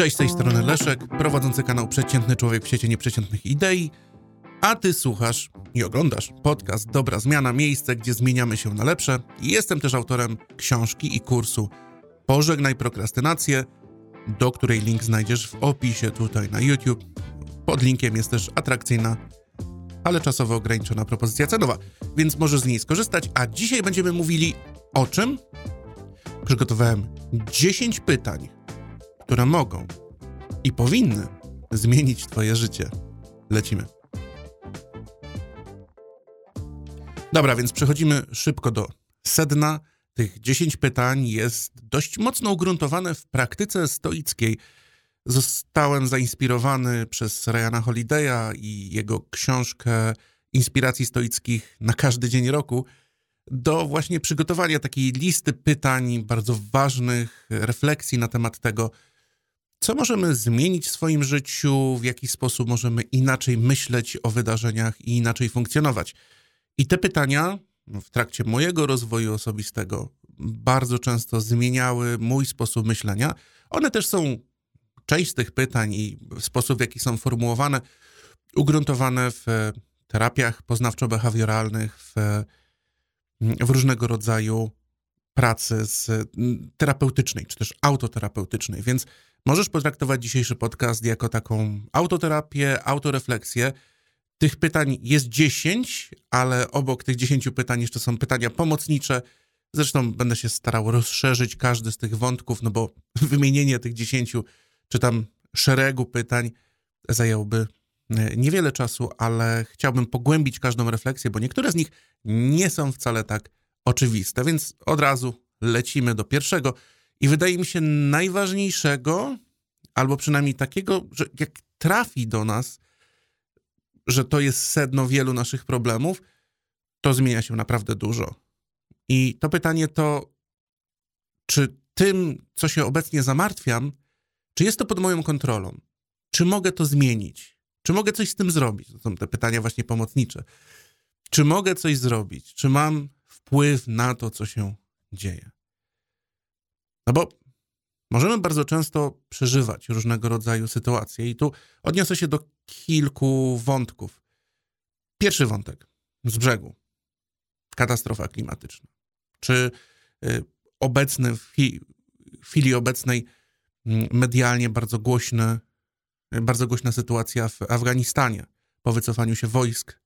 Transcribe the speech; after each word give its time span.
Cześć, 0.00 0.16
z 0.16 0.18
tej 0.18 0.28
strony 0.28 0.62
Leszek, 0.62 1.08
prowadzący 1.08 1.62
kanał 1.62 1.88
Przeciętny 1.88 2.36
Człowiek 2.36 2.64
w 2.64 2.66
świecie 2.66 2.88
nieprzeciętnych 2.88 3.46
idei, 3.46 3.90
a 4.60 4.76
ty 4.76 4.92
słuchasz 4.92 5.50
i 5.74 5.84
oglądasz 5.84 6.32
podcast 6.42 6.90
Dobra 6.90 7.18
Zmiana, 7.18 7.52
miejsce, 7.52 7.96
gdzie 7.96 8.14
zmieniamy 8.14 8.56
się 8.56 8.74
na 8.74 8.84
lepsze. 8.84 9.18
Jestem 9.42 9.80
też 9.80 9.94
autorem 9.94 10.36
książki 10.56 11.16
i 11.16 11.20
kursu 11.20 11.68
Pożegnaj 12.26 12.74
prokrastynację, 12.74 13.64
do 14.38 14.52
której 14.52 14.80
link 14.80 15.04
znajdziesz 15.04 15.48
w 15.48 15.54
opisie 15.60 16.10
tutaj 16.10 16.50
na 16.50 16.60
YouTube. 16.60 17.04
Pod 17.66 17.82
linkiem 17.82 18.16
jest 18.16 18.30
też 18.30 18.50
atrakcyjna, 18.54 19.16
ale 20.04 20.20
czasowo 20.20 20.54
ograniczona 20.54 21.04
propozycja 21.04 21.46
cenowa, 21.46 21.78
więc 22.16 22.38
możesz 22.38 22.60
z 22.60 22.66
niej 22.66 22.78
skorzystać. 22.78 23.30
A 23.34 23.46
dzisiaj 23.46 23.82
będziemy 23.82 24.12
mówili 24.12 24.54
o 24.94 25.06
czym? 25.06 25.38
Przygotowałem 26.44 27.06
10 27.52 28.00
pytań, 28.00 28.48
które 29.30 29.46
mogą 29.46 29.86
i 30.64 30.72
powinny 30.72 31.26
zmienić 31.72 32.26
Twoje 32.26 32.56
życie. 32.56 32.90
Lecimy. 33.50 33.84
Dobra, 37.32 37.56
więc 37.56 37.72
przechodzimy 37.72 38.22
szybko 38.32 38.70
do 38.70 38.88
sedna. 39.26 39.80
Tych 40.14 40.40
10 40.40 40.76
pytań 40.76 41.28
jest 41.28 41.72
dość 41.82 42.18
mocno 42.18 42.50
ugruntowane 42.50 43.14
w 43.14 43.26
praktyce 43.26 43.88
stoickiej. 43.88 44.56
Zostałem 45.26 46.06
zainspirowany 46.06 47.06
przez 47.06 47.48
Ryana 47.48 47.80
Holiday'a 47.80 48.52
i 48.56 48.90
jego 48.90 49.20
książkę 49.20 50.14
Inspiracji 50.52 51.06
stoickich 51.06 51.76
na 51.80 51.92
każdy 51.92 52.28
dzień 52.28 52.50
roku 52.50 52.84
do 53.50 53.86
właśnie 53.86 54.20
przygotowania 54.20 54.78
takiej 54.78 55.12
listy 55.12 55.52
pytań, 55.52 56.24
bardzo 56.24 56.58
ważnych 56.72 57.46
refleksji 57.50 58.18
na 58.18 58.28
temat 58.28 58.58
tego, 58.58 58.90
co 59.80 59.94
możemy 59.94 60.34
zmienić 60.34 60.86
w 60.86 60.90
swoim 60.90 61.24
życiu, 61.24 61.96
w 62.00 62.04
jaki 62.04 62.28
sposób 62.28 62.68
możemy 62.68 63.02
inaczej 63.02 63.58
myśleć 63.58 64.18
o 64.22 64.30
wydarzeniach 64.30 65.00
i 65.00 65.16
inaczej 65.16 65.48
funkcjonować. 65.48 66.14
I 66.78 66.86
te 66.86 66.98
pytania 66.98 67.58
w 67.86 68.10
trakcie 68.10 68.44
mojego 68.44 68.86
rozwoju 68.86 69.34
osobistego 69.34 70.08
bardzo 70.38 70.98
często 70.98 71.40
zmieniały 71.40 72.18
mój 72.18 72.46
sposób 72.46 72.86
myślenia. 72.86 73.34
One 73.70 73.90
też 73.90 74.06
są, 74.06 74.38
część 75.06 75.30
z 75.30 75.34
tych 75.34 75.52
pytań 75.52 75.94
i 75.94 76.18
sposób, 76.40 76.78
w 76.78 76.80
jaki 76.80 76.98
są 76.98 77.16
formułowane, 77.16 77.80
ugruntowane 78.56 79.30
w 79.30 79.72
terapiach 80.06 80.62
poznawczo-behawioralnych, 80.62 81.88
w, 81.88 82.14
w 83.40 83.70
różnego 83.70 84.06
rodzaju 84.06 84.70
pracy 85.34 85.86
z, 85.86 86.30
terapeutycznej, 86.76 87.46
czy 87.46 87.56
też 87.56 87.74
autoterapeutycznej. 87.82 88.82
Więc 88.82 89.06
możesz 89.46 89.68
potraktować 89.68 90.22
dzisiejszy 90.22 90.56
podcast 90.56 91.04
jako 91.04 91.28
taką 91.28 91.80
autoterapię, 91.92 92.84
autorefleksję, 92.84 93.72
tych 94.38 94.56
pytań 94.56 94.98
jest 95.02 95.28
10, 95.28 96.10
ale 96.30 96.70
obok 96.70 97.04
tych 97.04 97.16
10 97.16 97.48
pytań 97.54 97.80
jeszcze 97.80 98.00
są 98.00 98.18
pytania 98.18 98.50
pomocnicze. 98.50 99.22
Zresztą 99.74 100.12
będę 100.12 100.36
się 100.36 100.48
starał 100.48 100.90
rozszerzyć 100.90 101.56
każdy 101.56 101.92
z 101.92 101.96
tych 101.96 102.18
wątków, 102.18 102.62
no 102.62 102.70
bo 102.70 102.94
wymienienie 103.30 103.78
tych 103.78 103.94
10 103.94 104.32
czy 104.88 104.98
tam 104.98 105.26
szeregu 105.56 106.06
pytań 106.06 106.50
zajęłoby 107.08 107.66
e, 108.10 108.36
niewiele 108.36 108.72
czasu, 108.72 109.10
ale 109.18 109.66
chciałbym 109.70 110.06
pogłębić 110.06 110.58
każdą 110.58 110.90
refleksję, 110.90 111.30
bo 111.30 111.38
niektóre 111.38 111.72
z 111.72 111.74
nich 111.74 111.90
nie 112.24 112.70
są 112.70 112.92
wcale 112.92 113.24
tak 113.24 113.50
oczywiste, 113.84 114.44
więc 114.44 114.74
od 114.86 115.00
razu 115.00 115.34
lecimy 115.60 116.14
do 116.14 116.24
pierwszego 116.24 116.74
i 117.20 117.28
wydaje 117.28 117.58
mi 117.58 117.66
się 117.66 117.80
najważniejszego, 117.80 119.38
albo 119.94 120.16
przynajmniej 120.16 120.54
takiego, 120.54 121.06
że 121.12 121.24
jak 121.40 121.50
trafi 121.78 122.26
do 122.26 122.44
nas, 122.44 122.80
że 124.06 124.24
to 124.24 124.40
jest 124.40 124.66
sedno 124.66 125.08
wielu 125.08 125.32
naszych 125.32 125.64
problemów, 125.64 126.22
to 127.00 127.14
zmienia 127.14 127.42
się 127.42 127.56
naprawdę 127.56 127.94
dużo. 127.94 128.34
I 129.08 129.38
to 129.40 129.48
pytanie 129.48 129.88
to, 129.88 130.34
czy 131.46 131.76
tym, 131.94 132.46
co 132.54 132.68
się 132.68 132.84
obecnie 132.84 133.22
zamartwiam, 133.22 133.92
czy 134.54 134.64
jest 134.64 134.78
to 134.78 134.86
pod 134.86 134.98
moją 134.98 135.22
kontrolą? 135.22 135.80
Czy 136.30 136.44
mogę 136.44 136.72
to 136.72 136.84
zmienić? 136.84 137.58
Czy 137.82 137.92
mogę 137.92 138.12
coś 138.12 138.28
z 138.28 138.34
tym 138.34 138.50
zrobić? 138.50 138.92
To 138.92 138.98
są 138.98 139.16
te 139.16 139.26
pytania 139.26 139.60
właśnie 139.60 139.84
pomocnicze. 139.84 140.44
Czy 141.30 141.44
mogę 141.44 141.74
coś 141.74 141.98
zrobić? 141.98 142.54
Czy 142.54 142.68
mam 142.68 143.08
wpływ 143.26 143.86
na 143.86 144.14
to, 144.14 144.30
co 144.30 144.46
się 144.46 144.74
dzieje? 145.12 145.50
No 147.10 147.14
bo 147.14 147.28
możemy 148.10 148.38
bardzo 148.38 148.64
często 148.64 149.18
przeżywać 149.28 149.88
różnego 149.88 150.28
rodzaju 150.28 150.68
sytuacje, 150.68 151.30
i 151.30 151.36
tu 151.36 151.52
odniosę 151.82 152.16
się 152.16 152.28
do 152.28 152.48
kilku 152.66 153.58
wątków. 153.64 154.22
Pierwszy 155.18 155.46
wątek 155.46 155.86
z 156.24 156.38
brzegu 156.38 156.76
katastrofa 157.76 158.28
klimatyczna. 158.28 158.88
Czy 159.40 159.70
y, 160.24 160.44
obecny, 160.80 161.36
w 161.36 161.52
chwili 162.42 162.74
obecnej 162.74 163.24
mm, 163.86 164.08
medialnie 164.12 164.68
bardzo 164.68 164.98
głośny, 164.98 165.58
bardzo 166.42 166.66
głośna 166.66 166.92
sytuacja 166.92 167.48
w 167.48 167.62
Afganistanie 167.62 168.46
po 168.82 168.92
wycofaniu 168.92 169.36
się 169.36 169.46
wojsk 169.46 170.00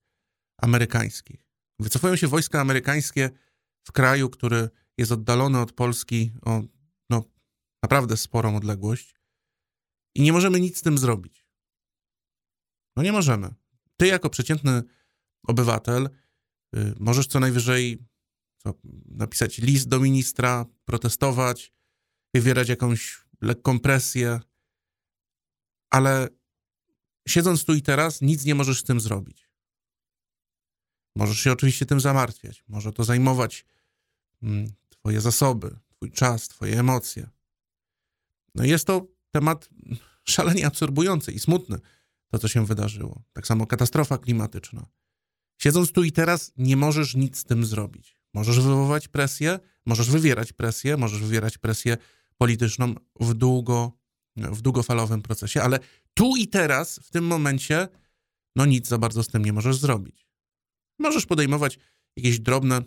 amerykańskich. 0.57 1.47
Wycofują 1.79 2.15
się 2.15 2.27
wojska 2.27 2.61
amerykańskie 2.61 3.29
w 3.83 3.91
kraju, 3.91 4.29
który 4.29 4.69
jest 4.97 5.11
oddalony 5.11 5.59
od 5.59 5.71
Polski 5.71 6.31
o 6.41 6.63
naprawdę 7.85 8.17
sporą 8.17 8.55
odległość 8.55 9.15
i 10.15 10.21
nie 10.21 10.33
możemy 10.33 10.59
nic 10.59 10.77
z 10.77 10.81
tym 10.81 10.97
zrobić. 10.97 11.47
No 12.95 13.03
nie 13.03 13.11
możemy. 13.11 13.53
Ty 13.97 14.07
jako 14.07 14.29
przeciętny 14.29 14.83
obywatel 15.47 16.09
y, 16.75 16.93
możesz 16.99 17.27
co 17.27 17.39
najwyżej 17.39 18.05
co, 18.57 18.73
napisać 19.05 19.57
list 19.57 19.87
do 19.87 19.99
ministra, 19.99 20.65
protestować, 20.85 21.73
wywierać 22.33 22.69
jakąś 22.69 23.25
lekką 23.41 23.79
presję, 23.79 24.39
ale 25.89 26.27
siedząc 27.27 27.65
tu 27.65 27.73
i 27.73 27.81
teraz, 27.81 28.21
nic 28.21 28.45
nie 28.45 28.55
możesz 28.55 28.79
z 28.79 28.83
tym 28.83 28.99
zrobić. 28.99 29.49
Możesz 31.15 31.39
się 31.39 31.51
oczywiście 31.51 31.85
tym 31.85 31.99
zamartwiać, 31.99 32.63
może 32.67 32.93
to 32.93 33.03
zajmować 33.03 33.65
mm, 34.43 34.73
Twoje 34.89 35.21
zasoby, 35.21 35.79
Twój 35.95 36.11
czas, 36.11 36.47
Twoje 36.47 36.79
emocje. 36.79 37.34
No 38.55 38.63
jest 38.63 38.87
to 38.87 39.07
temat 39.31 39.69
szalenie 40.23 40.67
absorbujący 40.67 41.31
i 41.31 41.39
smutny, 41.39 41.77
to 42.31 42.39
co 42.39 42.47
się 42.47 42.65
wydarzyło. 42.65 43.23
Tak 43.33 43.47
samo 43.47 43.67
katastrofa 43.67 44.17
klimatyczna. 44.17 44.85
Siedząc 45.57 45.91
tu 45.91 46.03
i 46.03 46.11
teraz, 46.11 46.51
nie 46.57 46.77
możesz 46.77 47.15
nic 47.15 47.37
z 47.37 47.43
tym 47.43 47.65
zrobić. 47.65 48.19
Możesz 48.33 48.59
wywoływać 48.59 49.07
presję, 49.07 49.59
możesz 49.85 50.09
wywierać 50.09 50.53
presję, 50.53 50.97
możesz 50.97 51.19
wywierać 51.19 51.57
presję 51.57 51.97
polityczną 52.37 52.95
w, 53.19 53.33
długo, 53.33 53.91
w 54.35 54.61
długofalowym 54.61 55.21
procesie, 55.21 55.61
ale 55.61 55.79
tu 56.13 56.35
i 56.35 56.47
teraz, 56.47 56.99
w 57.03 57.09
tym 57.09 57.25
momencie, 57.25 57.87
no 58.55 58.65
nic 58.65 58.87
za 58.87 58.97
bardzo 58.97 59.23
z 59.23 59.27
tym 59.27 59.45
nie 59.45 59.53
możesz 59.53 59.77
zrobić. 59.77 60.27
Możesz 60.99 61.25
podejmować 61.25 61.79
jakieś 62.15 62.39
drobne, 62.39 62.81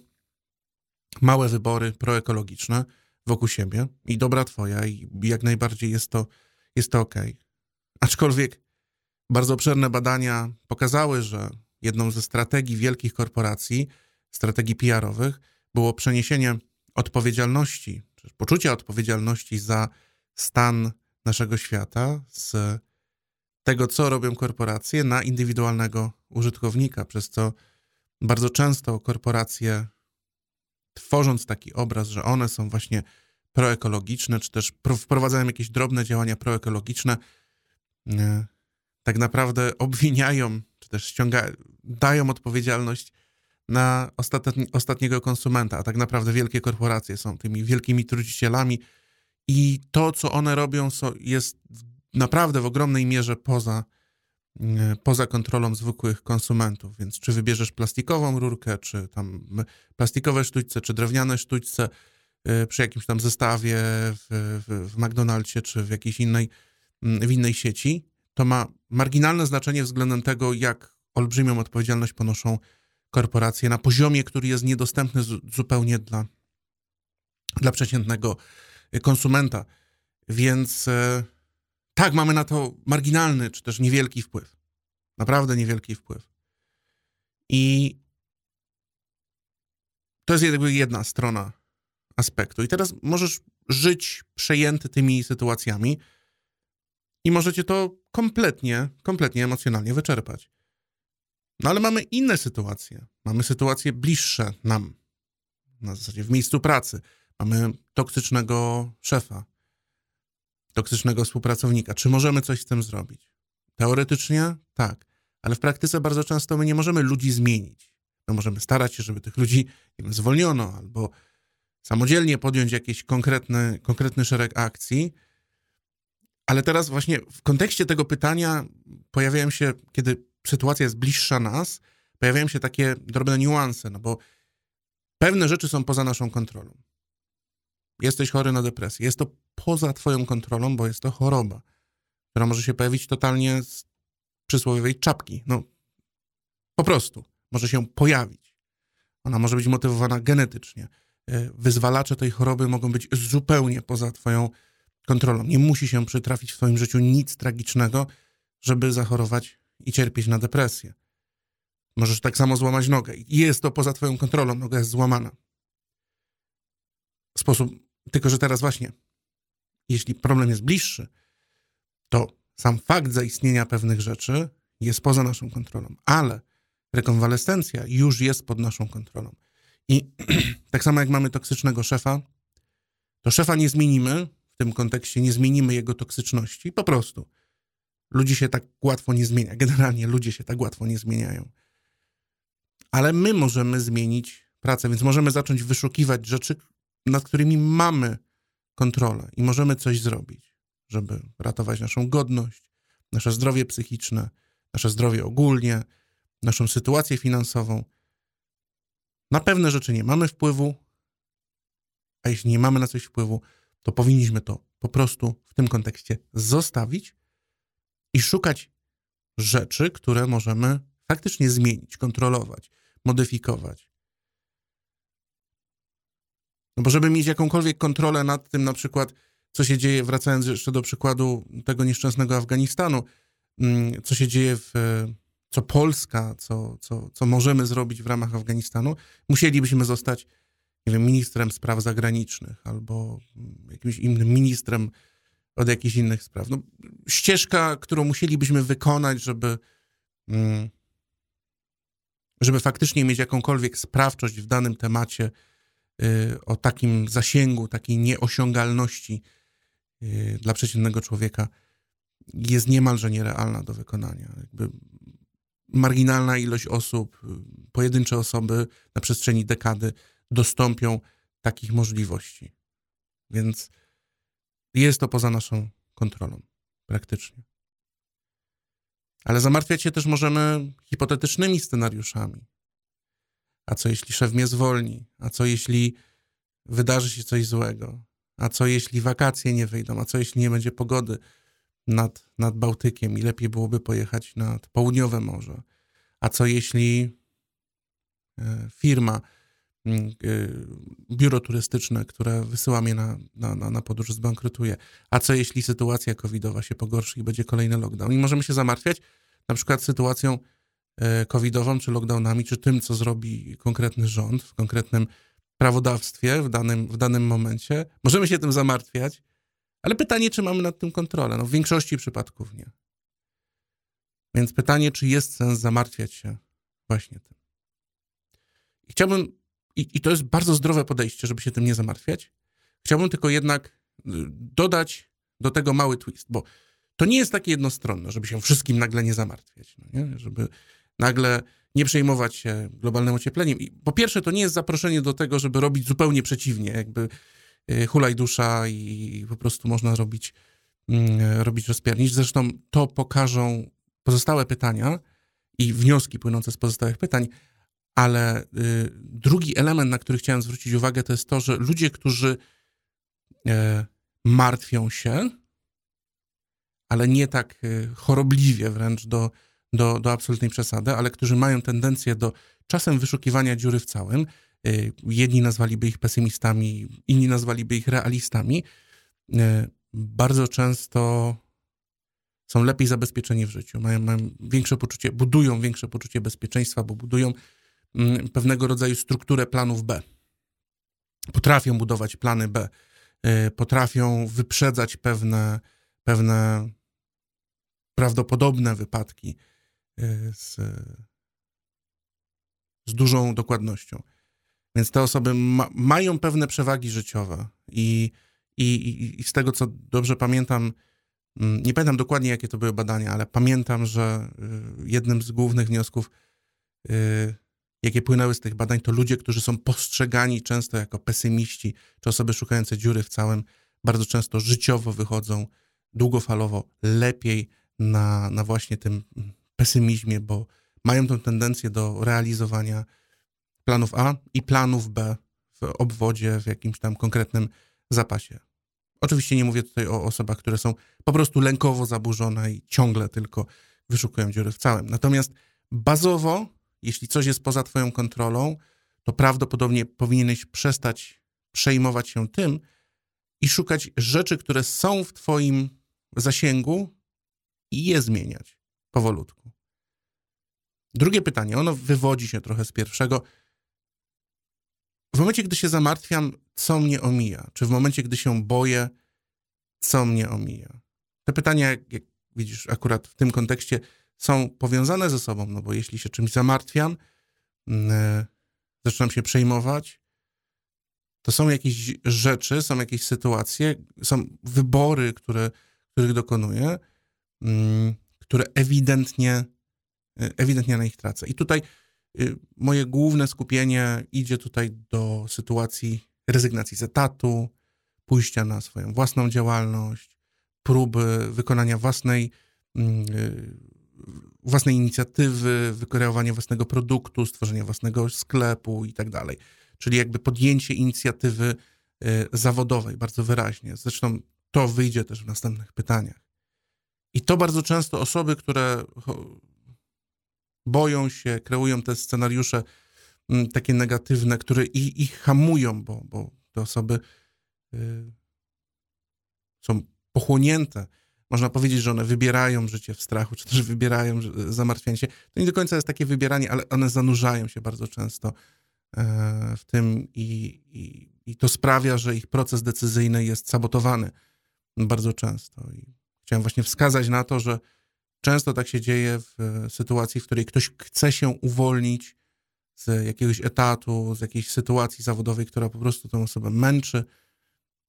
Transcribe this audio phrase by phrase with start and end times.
[1.21, 2.85] małe wybory proekologiczne
[3.29, 6.27] wokół siebie i dobra twoja i jak najbardziej jest to,
[6.77, 7.15] jest to ok.
[8.01, 8.61] Aczkolwiek
[9.31, 11.51] bardzo obszerne badania pokazały, że
[11.83, 13.89] jedną ze strategii wielkich korporacji,
[14.31, 15.41] strategii PR-owych,
[15.75, 16.59] było przeniesienie
[16.95, 19.89] odpowiedzialności, czy poczucia odpowiedzialności za
[20.35, 20.93] stan
[21.25, 22.57] naszego świata z
[23.63, 27.53] tego, co robią korporacje, na indywidualnego użytkownika, przez co
[28.21, 29.87] bardzo często korporacje,
[30.99, 33.03] tworząc taki obraz, że one są właśnie
[33.53, 37.17] proekologiczne, czy też wprowadzają jakieś drobne działania proekologiczne,
[38.07, 38.47] e,
[39.03, 41.53] tak naprawdę obwiniają, czy też ściągają,
[41.85, 43.13] dają odpowiedzialność
[43.69, 48.79] na ostatni, ostatniego konsumenta, a tak naprawdę wielkie korporacje są tymi wielkimi trudzicielami
[49.49, 50.89] i to, co one robią,
[51.21, 51.57] jest
[52.15, 53.85] naprawdę w ogromnej mierze poza,
[55.03, 56.97] poza kontrolą zwykłych konsumentów.
[56.97, 59.47] Więc czy wybierzesz plastikową rurkę, czy tam
[59.97, 61.89] plastikowe sztućce, czy drewniane sztućce,
[62.45, 64.27] e, przy jakimś tam zestawie w,
[64.69, 66.49] w, w McDonaldzie, czy w jakiejś innej
[67.03, 72.59] w innej sieci, to ma marginalne znaczenie względem tego, jak olbrzymią odpowiedzialność ponoszą
[73.11, 75.23] korporacje na poziomie, który jest niedostępny
[75.55, 76.25] zupełnie dla,
[77.57, 78.37] dla przeciętnego
[79.03, 79.65] konsumenta.
[80.29, 81.25] Więc e,
[81.99, 84.57] tak, mamy na to marginalny, czy też niewielki wpływ.
[85.19, 86.29] Naprawdę niewielki wpływ.
[87.49, 87.95] I
[90.25, 91.53] to jest jakby jedna strona
[92.17, 92.63] aspektu.
[92.63, 95.99] I teraz możesz żyć przejęty tymi sytuacjami
[97.25, 100.51] i możecie to kompletnie, kompletnie emocjonalnie wyczerpać.
[101.61, 103.07] No ale mamy inne sytuacje.
[103.25, 104.95] Mamy sytuacje bliższe nam,
[105.81, 107.01] na zasadzie w miejscu pracy.
[107.39, 109.45] Mamy toksycznego szefa,
[110.79, 111.95] toksycznego współpracownika.
[111.95, 113.31] Czy możemy coś z tym zrobić?
[113.77, 115.07] Teoretycznie tak,
[115.43, 117.91] ale w praktyce bardzo często my nie możemy ludzi zmienić.
[118.29, 119.57] My możemy starać się, żeby tych ludzi
[119.99, 121.11] nie wiem, zwolniono albo
[121.83, 125.13] samodzielnie podjąć jakiś konkretny, konkretny szereg akcji.
[126.47, 128.65] Ale teraz właśnie w kontekście tego pytania
[129.11, 131.81] pojawiają się, kiedy sytuacja jest bliższa nas,
[132.19, 134.19] pojawiają się takie drobne niuanse, no bo
[135.19, 136.88] pewne rzeczy są poza naszą kontrolą.
[138.03, 139.07] Jesteś chory na depresję.
[139.07, 141.63] Jest to poza twoją kontrolą, bo jest to choroba,
[142.31, 143.85] która może się pojawić totalnie z
[144.47, 145.43] przysłowiowej czapki.
[145.47, 145.63] No,
[146.75, 148.55] po prostu może się pojawić.
[149.25, 150.89] Ona może być motywowana genetycznie.
[151.27, 154.51] E, wyzwalacze tej choroby mogą być zupełnie poza Twoją
[155.07, 155.45] kontrolą.
[155.45, 158.07] Nie musi się przytrafić w Twoim życiu nic tragicznego,
[158.61, 160.95] żeby zachorować i cierpieć na depresję.
[161.97, 163.15] Możesz tak samo złamać nogę.
[163.29, 165.31] Jest to poza Twoją kontrolą, noga jest złamana.
[167.39, 168.93] Sposób, tylko że teraz właśnie,
[169.89, 171.09] jeśli problem jest bliższy,
[172.09, 174.49] to sam fakt zaistnienia pewnych rzeczy
[174.81, 176.41] jest poza naszą kontrolą, ale
[176.93, 179.37] rekonwalescencja już jest pod naszą kontrolą.
[179.89, 180.11] I
[180.71, 182.21] tak samo jak mamy toksycznego szefa,
[183.23, 187.29] to szefa nie zmienimy w tym kontekście, nie zmienimy jego toksyczności, po prostu.
[188.11, 189.57] Ludzi się tak łatwo nie zmienia.
[189.57, 191.49] Generalnie ludzie się tak łatwo nie zmieniają.
[192.91, 196.57] Ale my możemy zmienić pracę, więc możemy zacząć wyszukiwać rzeczy,
[197.11, 198.19] nad którymi mamy
[198.75, 200.55] kontrolę i możemy coś zrobić,
[200.89, 202.71] żeby ratować naszą godność,
[203.13, 204.31] nasze zdrowie psychiczne,
[204.75, 205.83] nasze zdrowie ogólnie,
[206.43, 207.85] naszą sytuację finansową.
[209.31, 210.75] Na pewne rzeczy nie mamy wpływu,
[212.23, 213.41] a jeśli nie mamy na coś wpływu,
[213.83, 217.17] to powinniśmy to po prostu w tym kontekście zostawić
[218.15, 218.71] i szukać
[219.39, 222.71] rzeczy, które możemy faktycznie zmienić, kontrolować,
[223.05, 223.88] modyfikować.
[226.79, 229.13] No bo żeby mieć jakąkolwiek kontrolę nad tym, na przykład,
[229.53, 233.03] co się dzieje, wracając jeszcze do przykładu tego nieszczęsnego Afganistanu,
[233.59, 234.73] mm, co się dzieje w
[235.51, 238.97] co Polska, co, co, co możemy zrobić w ramach Afganistanu,
[239.29, 240.27] musielibyśmy zostać,
[240.87, 243.21] nie wiem, ministrem spraw zagranicznych albo
[243.71, 244.91] jakimś innym ministrem
[245.57, 246.49] od jakichś innych spraw.
[246.49, 246.59] No,
[247.09, 249.59] ścieżka, którą musielibyśmy wykonać, żeby,
[250.29, 250.69] mm,
[252.41, 255.31] żeby faktycznie mieć jakąkolwiek sprawczość w danym temacie
[256.47, 259.23] o takim zasięgu, takiej nieosiągalności
[260.03, 261.49] y, dla przeciętnego człowieka,
[262.35, 264.35] jest niemalże nierealna do wykonania.
[264.37, 264.71] Jakby
[265.69, 267.21] marginalna ilość osób,
[267.73, 269.93] pojedyncze osoby na przestrzeni dekady
[270.31, 271.01] dostąpią
[271.41, 272.53] takich możliwości.
[273.31, 273.71] Więc
[274.75, 276.43] jest to poza naszą kontrolą,
[276.87, 277.43] praktycznie.
[279.25, 282.45] Ale zamartwiać się też możemy hipotetycznymi scenariuszami.
[283.69, 285.07] A co jeśli szef mnie zwolni?
[285.19, 285.95] A co jeśli
[286.67, 288.01] wydarzy się coś złego?
[288.37, 290.01] A co jeśli wakacje nie wyjdą?
[290.01, 291.19] A co jeśli nie będzie pogody?
[291.89, 295.63] nad, nad Bałtykiem i lepiej byłoby pojechać nad południowe morze.
[296.21, 297.19] A co jeśli
[298.39, 299.21] e, firma,
[299.85, 300.11] mm,
[301.11, 304.77] biuro turystyczne, które wysyła mnie na, na, na podróż, zbankrutuje?
[305.11, 308.13] A co jeśli sytuacja covidowa się pogorszy i będzie kolejny lockdown?
[308.13, 309.01] I możemy się zamartwiać
[309.49, 310.39] na przykład sytuacją
[311.29, 315.07] covidową, czy lockdownami, czy tym, co zrobi konkretny rząd w konkretnym
[315.59, 317.87] prawodawstwie w danym, w danym momencie.
[318.05, 319.23] Możemy się tym zamartwiać,
[319.83, 321.37] ale pytanie, czy mamy nad tym kontrolę?
[321.37, 322.71] No w większości przypadków nie.
[324.35, 326.37] Więc pytanie, czy jest sens zamartwiać się
[326.89, 327.35] właśnie tym.
[328.89, 329.39] I chciałbym,
[329.77, 332.33] i, i to jest bardzo zdrowe podejście, żeby się tym nie zamartwiać.
[332.85, 336.43] Chciałbym tylko jednak y, dodać do tego mały twist, bo
[336.97, 340.19] to nie jest takie jednostronne, żeby się wszystkim nagle nie zamartwiać, no nie?
[340.19, 340.49] żeby
[340.99, 341.43] nagle
[341.75, 343.59] nie przejmować się globalnym ociepleniem.
[343.59, 347.09] I po pierwsze, to nie jest zaproszenie do tego, żeby robić zupełnie przeciwnie, jakby
[347.71, 350.35] Y, hulaj dusza i po prostu można robić,
[350.89, 352.13] mm, robić rozpiernicz.
[352.13, 353.71] Zresztą to pokażą
[354.03, 354.99] pozostałe pytania
[355.59, 357.29] i wnioski płynące z pozostałych pytań,
[357.95, 358.47] ale y,
[359.01, 362.37] drugi element, na który chciałem zwrócić uwagę, to jest to, że ludzie, którzy
[363.47, 363.87] e,
[364.25, 365.31] martwią się,
[366.89, 369.31] ale nie tak y, chorobliwie wręcz do,
[369.73, 372.33] do, do absolutnej przesady, ale którzy mają tendencję do
[372.67, 374.27] czasem wyszukiwania dziury w całym.
[374.67, 378.65] Y, jedni nazwaliby ich pesymistami, inni nazwaliby ich realistami.
[379.33, 379.37] Y,
[379.93, 381.37] bardzo często
[382.47, 387.33] są lepiej zabezpieczeni w życiu, mają, mają większe poczucie, budują większe poczucie bezpieczeństwa, bo budują
[387.95, 390.03] mm, pewnego rodzaju strukturę planów B.
[391.33, 392.69] Potrafią budować plany B,
[393.57, 395.61] potrafią wyprzedzać pewne,
[396.05, 396.69] pewne
[397.95, 399.58] prawdopodobne wypadki y,
[400.35, 400.57] z,
[402.87, 404.03] z dużą dokładnością.
[404.77, 408.11] Więc te osoby ma, mają pewne przewagi życiowe i,
[408.57, 410.73] i, i z tego, co dobrze pamiętam,
[411.41, 414.31] mm, nie pamiętam dokładnie, jakie to były badania, ale pamiętam, że
[414.83, 416.11] y, jednym z głównych wniosków,
[416.91, 417.35] y,
[417.83, 422.33] jakie płynęły z tych badań, to ludzie, którzy są postrzegani często jako pesymiści, czy osoby
[422.33, 423.45] szukające dziury w całym,
[423.85, 425.47] bardzo często życiowo wychodzą
[425.95, 429.05] długofalowo lepiej na, na właśnie tym
[429.59, 430.47] pesymizmie, bo
[430.85, 432.85] mają tę tendencję do realizowania
[433.65, 435.17] planów A i planów B
[435.53, 437.49] w obwodzie, w jakimś tam konkretnym
[437.91, 438.39] zapasie.
[439.01, 440.75] Oczywiście nie mówię tutaj o osobach, które są
[441.05, 443.47] po prostu lękowo zaburzone i ciągle tylko
[443.91, 444.87] wyszukują dziury w całym.
[444.87, 445.33] Natomiast
[445.73, 446.47] bazowo,
[446.83, 448.57] jeśli coś jest poza Twoją kontrolą,
[449.03, 451.23] to prawdopodobnie powinieneś przestać
[451.53, 452.61] przejmować się tym
[453.41, 455.71] i szukać rzeczy, które są w Twoim
[456.17, 456.99] zasięgu,
[457.71, 458.58] i je zmieniać
[458.99, 459.51] powolutku.
[460.95, 463.23] Drugie pytanie, ono wywodzi się trochę z pierwszego.
[465.15, 467.51] W momencie, gdy się zamartwiam, co mnie omija?
[467.53, 468.89] Czy w momencie, gdy się boję,
[469.81, 470.81] co mnie omija?
[471.25, 472.03] Te pytania, jak
[472.37, 473.81] widzisz, akurat w tym kontekście
[474.17, 476.97] są powiązane ze sobą, no bo jeśli się czymś zamartwiam,
[477.67, 477.77] yy,
[478.85, 480.01] zaczynam się przejmować,
[481.23, 485.51] to są jakieś rzeczy, są jakieś sytuacje, są wybory, które,
[485.93, 486.79] których dokonuję,
[487.43, 487.95] Mm,
[488.29, 489.45] które ewidentnie,
[490.23, 491.27] y, ewidentnie na nich tracę.
[491.27, 491.63] I tutaj
[492.21, 497.49] y, moje główne skupienie idzie tutaj do sytuacji rezygnacji z etatu,
[498.05, 500.19] pójścia na swoją własną działalność,
[500.63, 502.31] próby wykonania własnej,
[502.75, 503.57] mm, y,
[504.43, 509.37] własnej inicjatywy, wykreowania własnego produktu, stworzenia własnego sklepu i tak dalej.
[509.79, 511.55] Czyli jakby podjęcie inicjatywy
[512.33, 513.77] zawodowej bardzo wyraźnie.
[513.77, 514.19] Zresztą
[514.51, 516.28] to wyjdzie też w następnych pytaniach.
[517.15, 518.85] I to bardzo często osoby, które
[520.67, 522.63] boją się, kreują te scenariusze
[523.29, 527.01] mm, takie negatywne, które ich, ich hamują, bo, bo te osoby
[527.75, 528.13] y,
[529.61, 530.87] są pochłonięte.
[531.31, 535.07] Można powiedzieć, że one wybierają życie w strachu, czy też wybierają zamartwianie się.
[535.07, 538.33] To nie do końca jest takie wybieranie, ale one zanurzają się bardzo często
[538.97, 544.11] e, w tym i, i, i to sprawia, że ich proces decyzyjny jest sabotowany
[544.77, 545.71] bardzo często.
[545.73, 545.98] I
[546.29, 547.59] Chciałem właśnie wskazać na to, że
[548.21, 552.17] często tak się dzieje w e, sytuacji, w której ktoś chce się uwolnić
[552.75, 557.05] z jakiegoś etatu, z jakiejś sytuacji zawodowej, która po prostu tę osobę męczy,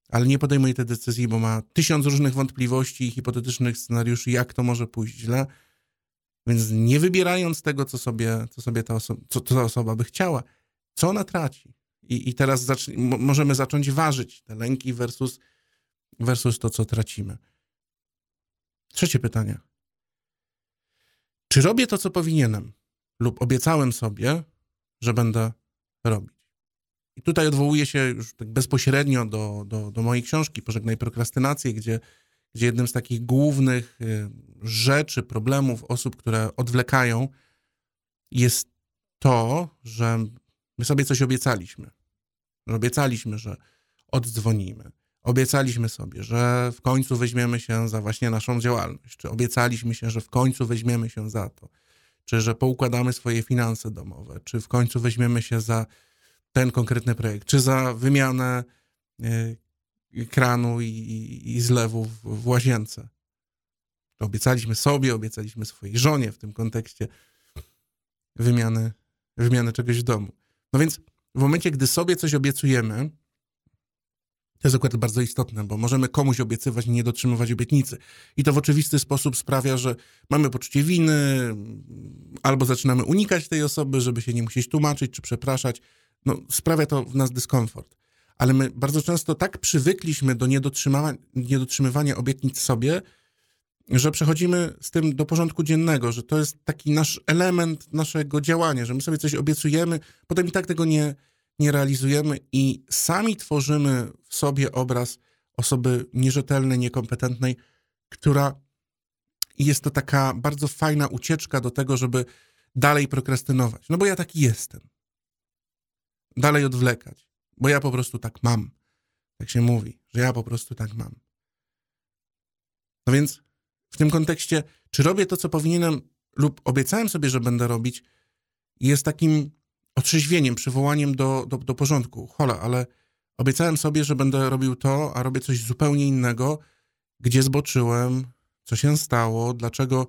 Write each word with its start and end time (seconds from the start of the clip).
ale 0.10 0.28
nie 0.28 0.40
podejmuje 0.40 0.74
tej 0.74 0.86
decyzji, 0.86 1.28
bo 1.28 1.40
ma 1.40 1.62
tysiąc 1.74 2.06
różnych 2.06 2.34
wątpliwości 2.34 3.08
i 3.08 3.12
hipotetycznych 3.12 3.78
scenariuszy, 3.78 4.32
jak 4.32 4.54
to 4.54 4.64
może 4.64 4.88
pójść 4.88 5.18
źle. 5.18 5.46
Więc 6.48 6.70
nie 6.72 7.00
wybierając 7.00 7.62
tego, 7.62 7.86
co 7.86 7.98
sobie, 7.98 8.46
co 8.50 8.62
sobie 8.62 8.84
ta, 8.84 9.00
co, 9.00 9.16
co 9.30 9.42
ta 9.42 9.64
osoba 9.64 9.96
by 9.96 10.04
chciała, 10.04 10.44
co 10.94 11.10
ona 11.10 11.24
traci. 11.24 11.74
I, 12.04 12.30
i 12.30 12.34
teraz 12.34 12.64
zacz, 12.64 12.88
możemy 12.98 13.56
zacząć 13.56 13.92
ważyć 13.92 14.42
te 14.42 14.56
lęki 14.56 14.94
versus, 14.94 15.40
versus 16.20 16.60
to, 16.60 16.70
co 16.70 16.86
tracimy. 16.86 17.38
Trzecie 18.94 19.20
pytanie. 19.20 19.58
Czy 21.48 21.62
robię 21.62 21.88
to, 21.88 21.98
co 21.98 22.10
powinienem, 22.10 22.74
lub 23.20 23.42
obiecałem 23.42 23.94
sobie, 23.94 24.44
że 25.02 25.14
będę 25.14 25.52
robić? 26.04 26.40
I 27.16 27.22
tutaj 27.22 27.48
odwołuję 27.48 27.86
się 27.86 28.00
już 28.00 28.34
tak 28.34 28.50
bezpośrednio 28.50 29.26
do, 29.26 29.64
do, 29.68 29.92
do 29.92 30.02
mojej 30.02 30.24
książki 30.24 30.62
Pożegnaj 30.62 30.98
prokrastynację, 30.98 31.74
gdzie, 31.74 32.00
gdzie 32.56 32.66
jednym 32.66 32.88
z 32.88 32.92
takich 32.92 33.26
głównych 33.26 34.02
y, 34.02 34.30
rzeczy, 34.62 35.24
problemów 35.24 35.84
osób, 35.84 36.16
które 36.16 36.56
odwlekają, 36.56 37.28
jest 38.32 38.70
to, 39.20 39.70
że 39.84 40.26
my 40.78 40.86
sobie 40.86 41.06
coś 41.06 41.22
obiecaliśmy. 41.22 41.90
Obiecaliśmy, 42.68 43.38
że 43.38 43.58
oddzwonimy, 44.08 44.92
Obiecaliśmy 45.24 45.90
sobie, 45.90 46.24
że 46.24 46.72
w 46.76 46.82
końcu 46.82 47.18
weźmiemy 47.18 47.60
się 47.60 47.90
za 47.90 48.02
właśnie 48.02 48.30
naszą 48.30 48.60
działalność, 48.60 49.18
czy 49.18 49.30
obiecaliśmy 49.30 49.96
się, 49.96 50.10
że 50.10 50.22
w 50.22 50.30
końcu 50.30 50.66
weźmiemy 50.66 51.10
się 51.10 51.30
za 51.30 51.50
to, 51.50 51.70
czy 52.26 52.42
że 52.42 52.56
poukładamy 52.56 53.14
swoje 53.14 53.44
finanse 53.44 53.92
domowe, 53.92 54.40
czy 54.44 54.62
w 54.62 54.68
końcu 54.68 55.00
weźmiemy 55.00 55.42
się 55.42 55.62
za 55.62 55.86
ten 56.52 56.72
konkretny 56.72 57.16
projekt, 57.16 57.48
czy 57.48 57.60
za 57.60 57.94
wymianę 57.94 58.64
y, 59.20 59.58
kranu 60.30 60.82
i, 60.82 61.42
i, 61.46 61.62
zlewu 61.62 62.06
w, 62.06 62.22
w 62.24 62.48
łazience. 62.48 63.10
Obiecaliśmy 64.20 64.76
sobie, 64.76 65.16
obiecaliśmy 65.16 65.66
swojej 65.66 65.98
żonie 65.98 66.32
w 66.32 66.38
tym 66.38 66.54
kontekście 66.54 67.08
wymiany, 68.36 68.92
wymiany 69.38 69.74
czegoś 69.74 70.00
w 70.00 70.04
domu. 70.04 70.32
No 70.74 70.80
więc 70.80 71.00
w 71.36 71.40
momencie, 71.40 71.72
gdy 71.72 71.88
sobie 71.88 72.16
coś 72.16 72.34
obiecujemy, 72.34 73.10
to 74.62 74.68
jest 74.68 74.76
akurat 74.76 74.96
bardzo 74.96 75.22
istotne, 75.22 75.64
bo 75.64 75.78
możemy 75.78 76.08
komuś 76.08 76.40
obiecywać 76.40 76.86
i 76.86 76.92
nie 76.92 77.04
dotrzymywać 77.04 77.52
obietnicy. 77.52 77.98
I 78.38 78.44
to 78.44 78.54
w 78.54 78.58
oczywisty 78.58 79.00
sposób 79.00 79.38
sprawia, 79.38 79.78
że 79.78 79.96
mamy 80.30 80.50
poczucie 80.50 80.84
winy, 80.84 81.16
albo 82.44 82.66
zaczynamy 82.66 83.04
unikać 83.04 83.48
tej 83.48 83.64
osoby, 83.64 84.02
żeby 84.02 84.22
się 84.22 84.34
nie 84.34 84.44
musieć 84.44 84.70
tłumaczyć 84.70 85.12
czy 85.12 85.22
przepraszać. 85.22 85.82
No, 86.26 86.38
sprawia 86.52 86.86
to 86.86 87.04
w 87.04 87.16
nas 87.16 87.32
dyskomfort. 87.32 87.96
Ale 88.38 88.54
my 88.54 88.70
bardzo 88.70 89.02
często 89.02 89.36
tak 89.36 89.58
przywykliśmy 89.58 90.36
do 90.36 90.48
niedotrzymywania 91.36 92.16
obietnic 92.16 92.60
sobie, 92.60 93.02
że 93.92 94.12
przechodzimy 94.12 94.74
z 94.82 94.92
tym 94.92 95.16
do 95.16 95.26
porządku 95.26 95.64
dziennego, 95.64 96.12
że 96.12 96.24
to 96.24 96.40
jest 96.40 96.66
taki 96.66 96.92
nasz 96.92 97.22
element 97.28 97.94
naszego 97.94 98.42
działania, 98.42 98.86
że 98.86 98.94
my 98.94 99.02
sobie 99.02 99.18
coś 99.18 99.36
obiecujemy, 99.36 100.00
potem 100.28 100.48
i 100.48 100.52
tak 100.52 100.68
tego 100.68 100.86
nie, 100.86 101.16
nie 101.60 101.72
realizujemy 101.72 102.38
i 102.52 102.84
sami 102.90 103.36
tworzymy 103.36 104.12
w 104.30 104.36
sobie 104.36 104.72
obraz 104.72 105.20
osoby 105.58 106.06
nierzetelnej, 106.14 106.80
niekompetentnej, 106.80 107.56
która 108.10 108.56
jest 109.58 109.84
to 109.84 109.90
taka 109.90 110.34
bardzo 110.34 110.68
fajna 110.68 111.08
ucieczka 111.08 111.62
do 111.62 111.72
tego, 111.72 111.98
żeby 111.98 112.26
dalej 112.76 113.08
prokrastynować. 113.08 113.90
No 113.90 113.98
bo 113.98 114.06
ja 114.06 114.16
taki 114.16 114.42
jestem. 114.42 114.90
Dalej 116.38 116.66
odwlekać. 116.66 117.30
Bo 117.58 117.70
ja 117.70 117.80
po 117.80 117.92
prostu 117.92 118.20
tak 118.20 118.44
mam. 118.44 118.72
Tak 119.38 119.50
się 119.50 119.62
mówi, 119.62 120.00
że 120.14 120.22
ja 120.22 120.34
po 120.34 120.44
prostu 120.44 120.76
tak 120.76 120.94
mam. 120.94 121.16
No 123.08 123.14
więc 123.14 123.42
w 123.90 123.98
tym 123.98 124.10
kontekście, 124.10 124.64
czy 124.92 125.04
robię 125.04 125.26
to, 125.26 125.38
co 125.38 125.50
powinienem, 125.50 126.02
lub 126.36 126.62
obiecałem 126.64 127.10
sobie, 127.10 127.30
że 127.30 127.40
będę 127.40 127.68
robić, 127.68 128.04
jest 128.80 129.06
takim 129.06 129.52
otrzeźwieniem, 129.96 130.56
przywołaniem 130.56 131.16
do, 131.16 131.46
do, 131.48 131.58
do 131.58 131.76
porządku. 131.76 132.28
Hola, 132.28 132.60
ale 132.60 132.86
obiecałem 133.38 133.78
sobie, 133.78 134.04
że 134.04 134.16
będę 134.16 134.50
robił 134.50 134.76
to, 134.76 135.12
a 135.16 135.24
robię 135.24 135.42
coś 135.42 135.64
zupełnie 135.64 136.08
innego. 136.08 136.60
Gdzie 137.20 137.44
zboczyłem? 137.44 138.26
Co 138.64 138.76
się 138.76 138.98
stało? 138.98 139.54
Dlaczego 139.54 140.08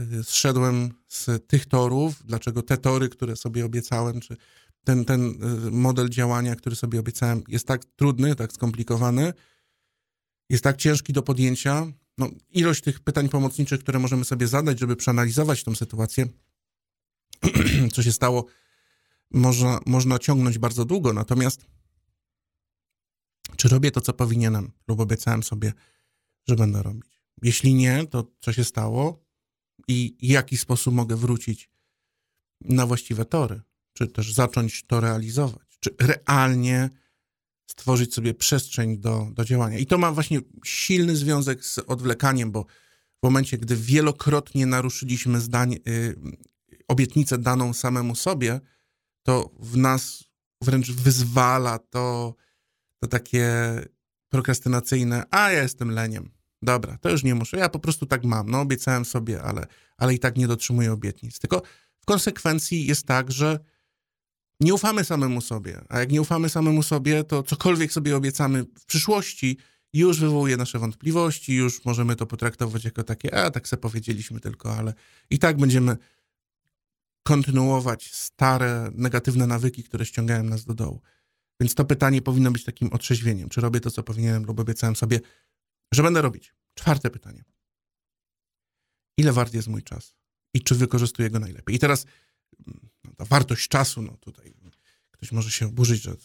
y, 0.00 0.24
zszedłem 0.24 0.90
z 1.08 1.46
tych 1.46 1.66
torów? 1.66 2.22
Dlaczego 2.24 2.62
te 2.62 2.76
tory, 2.76 3.08
które 3.08 3.36
sobie 3.36 3.64
obiecałem, 3.64 4.20
czy 4.20 4.36
ten, 4.84 5.04
ten 5.04 5.26
y, 5.66 5.70
model 5.70 6.08
działania, 6.08 6.56
który 6.56 6.76
sobie 6.76 7.00
obiecałem, 7.00 7.42
jest 7.48 7.66
tak 7.66 7.84
trudny, 7.84 8.34
tak 8.34 8.52
skomplikowany, 8.52 9.32
jest 10.50 10.64
tak 10.64 10.76
ciężki 10.76 11.12
do 11.12 11.22
podjęcia? 11.22 11.86
No, 12.18 12.28
ilość 12.50 12.82
tych 12.82 13.00
pytań 13.00 13.28
pomocniczych, 13.28 13.80
które 13.80 13.98
możemy 13.98 14.24
sobie 14.24 14.46
zadać, 14.46 14.80
żeby 14.80 14.96
przeanalizować 14.96 15.64
tą 15.64 15.74
sytuację, 15.74 16.26
co 17.94 18.02
się 18.02 18.12
stało, 18.12 18.46
można, 19.30 19.80
można 19.86 20.18
ciągnąć 20.18 20.58
bardzo 20.58 20.84
długo. 20.84 21.12
Natomiast 21.12 21.66
czy 23.56 23.68
robię 23.68 23.90
to, 23.90 24.00
co 24.00 24.12
powinienem, 24.12 24.72
lub 24.88 25.00
obiecałem 25.00 25.42
sobie, 25.42 25.72
że 26.48 26.56
będę 26.56 26.82
robić? 26.82 27.20
Jeśli 27.42 27.74
nie, 27.74 28.06
to 28.06 28.32
co 28.40 28.52
się 28.52 28.64
stało 28.64 29.24
i 29.88 30.16
w 30.22 30.24
jaki 30.24 30.56
sposób 30.56 30.94
mogę 30.94 31.16
wrócić 31.16 31.70
na 32.60 32.86
właściwe 32.86 33.24
tory? 33.24 33.60
Czy 33.92 34.06
też 34.06 34.34
zacząć 34.34 34.84
to 34.86 35.00
realizować? 35.00 35.78
Czy 35.80 35.94
realnie 35.98 36.90
stworzyć 37.70 38.14
sobie 38.14 38.34
przestrzeń 38.34 38.98
do, 38.98 39.28
do 39.32 39.44
działania? 39.44 39.78
I 39.78 39.86
to 39.86 39.98
ma 39.98 40.12
właśnie 40.12 40.40
silny 40.64 41.16
związek 41.16 41.64
z 41.64 41.78
odwlekaniem, 41.78 42.52
bo 42.52 42.66
w 43.20 43.22
momencie, 43.22 43.58
gdy 43.58 43.76
wielokrotnie 43.76 44.66
naruszyliśmy 44.66 45.40
zdań, 45.40 45.72
yy, 45.72 46.16
obietnicę 46.88 47.38
daną 47.38 47.72
samemu 47.72 48.14
sobie, 48.14 48.60
to 49.26 49.50
w 49.60 49.76
nas 49.76 50.24
wręcz 50.62 50.90
wyzwala 50.90 51.78
to, 51.78 52.34
to 53.00 53.06
takie 53.08 53.50
prokrastynacyjne, 54.28 55.24
a 55.30 55.50
ja 55.50 55.62
jestem 55.62 55.90
leniem. 55.90 56.30
Dobra, 56.62 56.98
to 57.00 57.10
już 57.10 57.22
nie 57.22 57.34
muszę, 57.34 57.56
ja 57.56 57.68
po 57.68 57.78
prostu 57.78 58.06
tak 58.06 58.24
mam. 58.24 58.50
No 58.50 58.60
obiecałem 58.60 59.04
sobie, 59.04 59.42
ale, 59.42 59.66
ale 59.96 60.14
i 60.14 60.18
tak 60.18 60.36
nie 60.36 60.46
dotrzymuję 60.46 60.92
obietnic. 60.92 61.38
Tylko 61.38 61.62
w 62.00 62.04
konsekwencji 62.04 62.86
jest 62.86 63.06
tak, 63.06 63.32
że 63.32 63.58
nie 64.60 64.74
ufamy 64.74 65.04
samemu 65.04 65.40
sobie. 65.40 65.80
A 65.88 65.98
jak 65.98 66.12
nie 66.12 66.20
ufamy 66.20 66.48
samemu 66.48 66.82
sobie, 66.82 67.24
to 67.24 67.42
cokolwiek 67.42 67.92
sobie 67.92 68.16
obiecamy 68.16 68.64
w 68.78 68.84
przyszłości, 68.84 69.58
już 69.92 70.20
wywołuje 70.20 70.56
nasze 70.56 70.78
wątpliwości, 70.78 71.54
już 71.54 71.84
możemy 71.84 72.16
to 72.16 72.26
potraktować 72.26 72.84
jako 72.84 73.02
takie, 73.02 73.34
a 73.34 73.50
tak 73.50 73.68
sobie 73.68 73.80
powiedzieliśmy 73.80 74.40
tylko, 74.40 74.76
ale 74.76 74.94
i 75.30 75.38
tak 75.38 75.56
będziemy 75.56 75.96
kontynuować 77.26 78.14
stare, 78.14 78.90
negatywne 78.94 79.46
nawyki, 79.46 79.84
które 79.84 80.06
ściągają 80.06 80.42
nas 80.42 80.64
do 80.64 80.74
dołu. 80.74 81.02
Więc 81.60 81.74
to 81.74 81.84
pytanie 81.84 82.22
powinno 82.22 82.50
być 82.50 82.64
takim 82.64 82.92
otrzeźwieniem. 82.92 83.48
Czy 83.48 83.60
robię 83.60 83.80
to, 83.80 83.90
co 83.90 84.02
powinienem, 84.02 84.44
lub 84.44 84.60
obiecałem 84.60 84.96
sobie, 84.96 85.20
że 85.92 86.02
będę 86.02 86.22
robić? 86.22 86.54
Czwarte 86.74 87.10
pytanie. 87.10 87.44
Ile 89.18 89.32
wart 89.32 89.54
jest 89.54 89.68
mój 89.68 89.82
czas? 89.82 90.14
I 90.54 90.60
czy 90.60 90.74
wykorzystuję 90.74 91.30
go 91.30 91.38
najlepiej? 91.38 91.76
I 91.76 91.78
teraz 91.78 92.06
no, 93.04 93.12
ta 93.16 93.24
wartość 93.24 93.68
czasu, 93.68 94.02
no 94.02 94.16
tutaj 94.16 94.54
ktoś 95.10 95.32
może 95.32 95.50
się 95.50 95.66
oburzyć, 95.66 96.02
że 96.02 96.16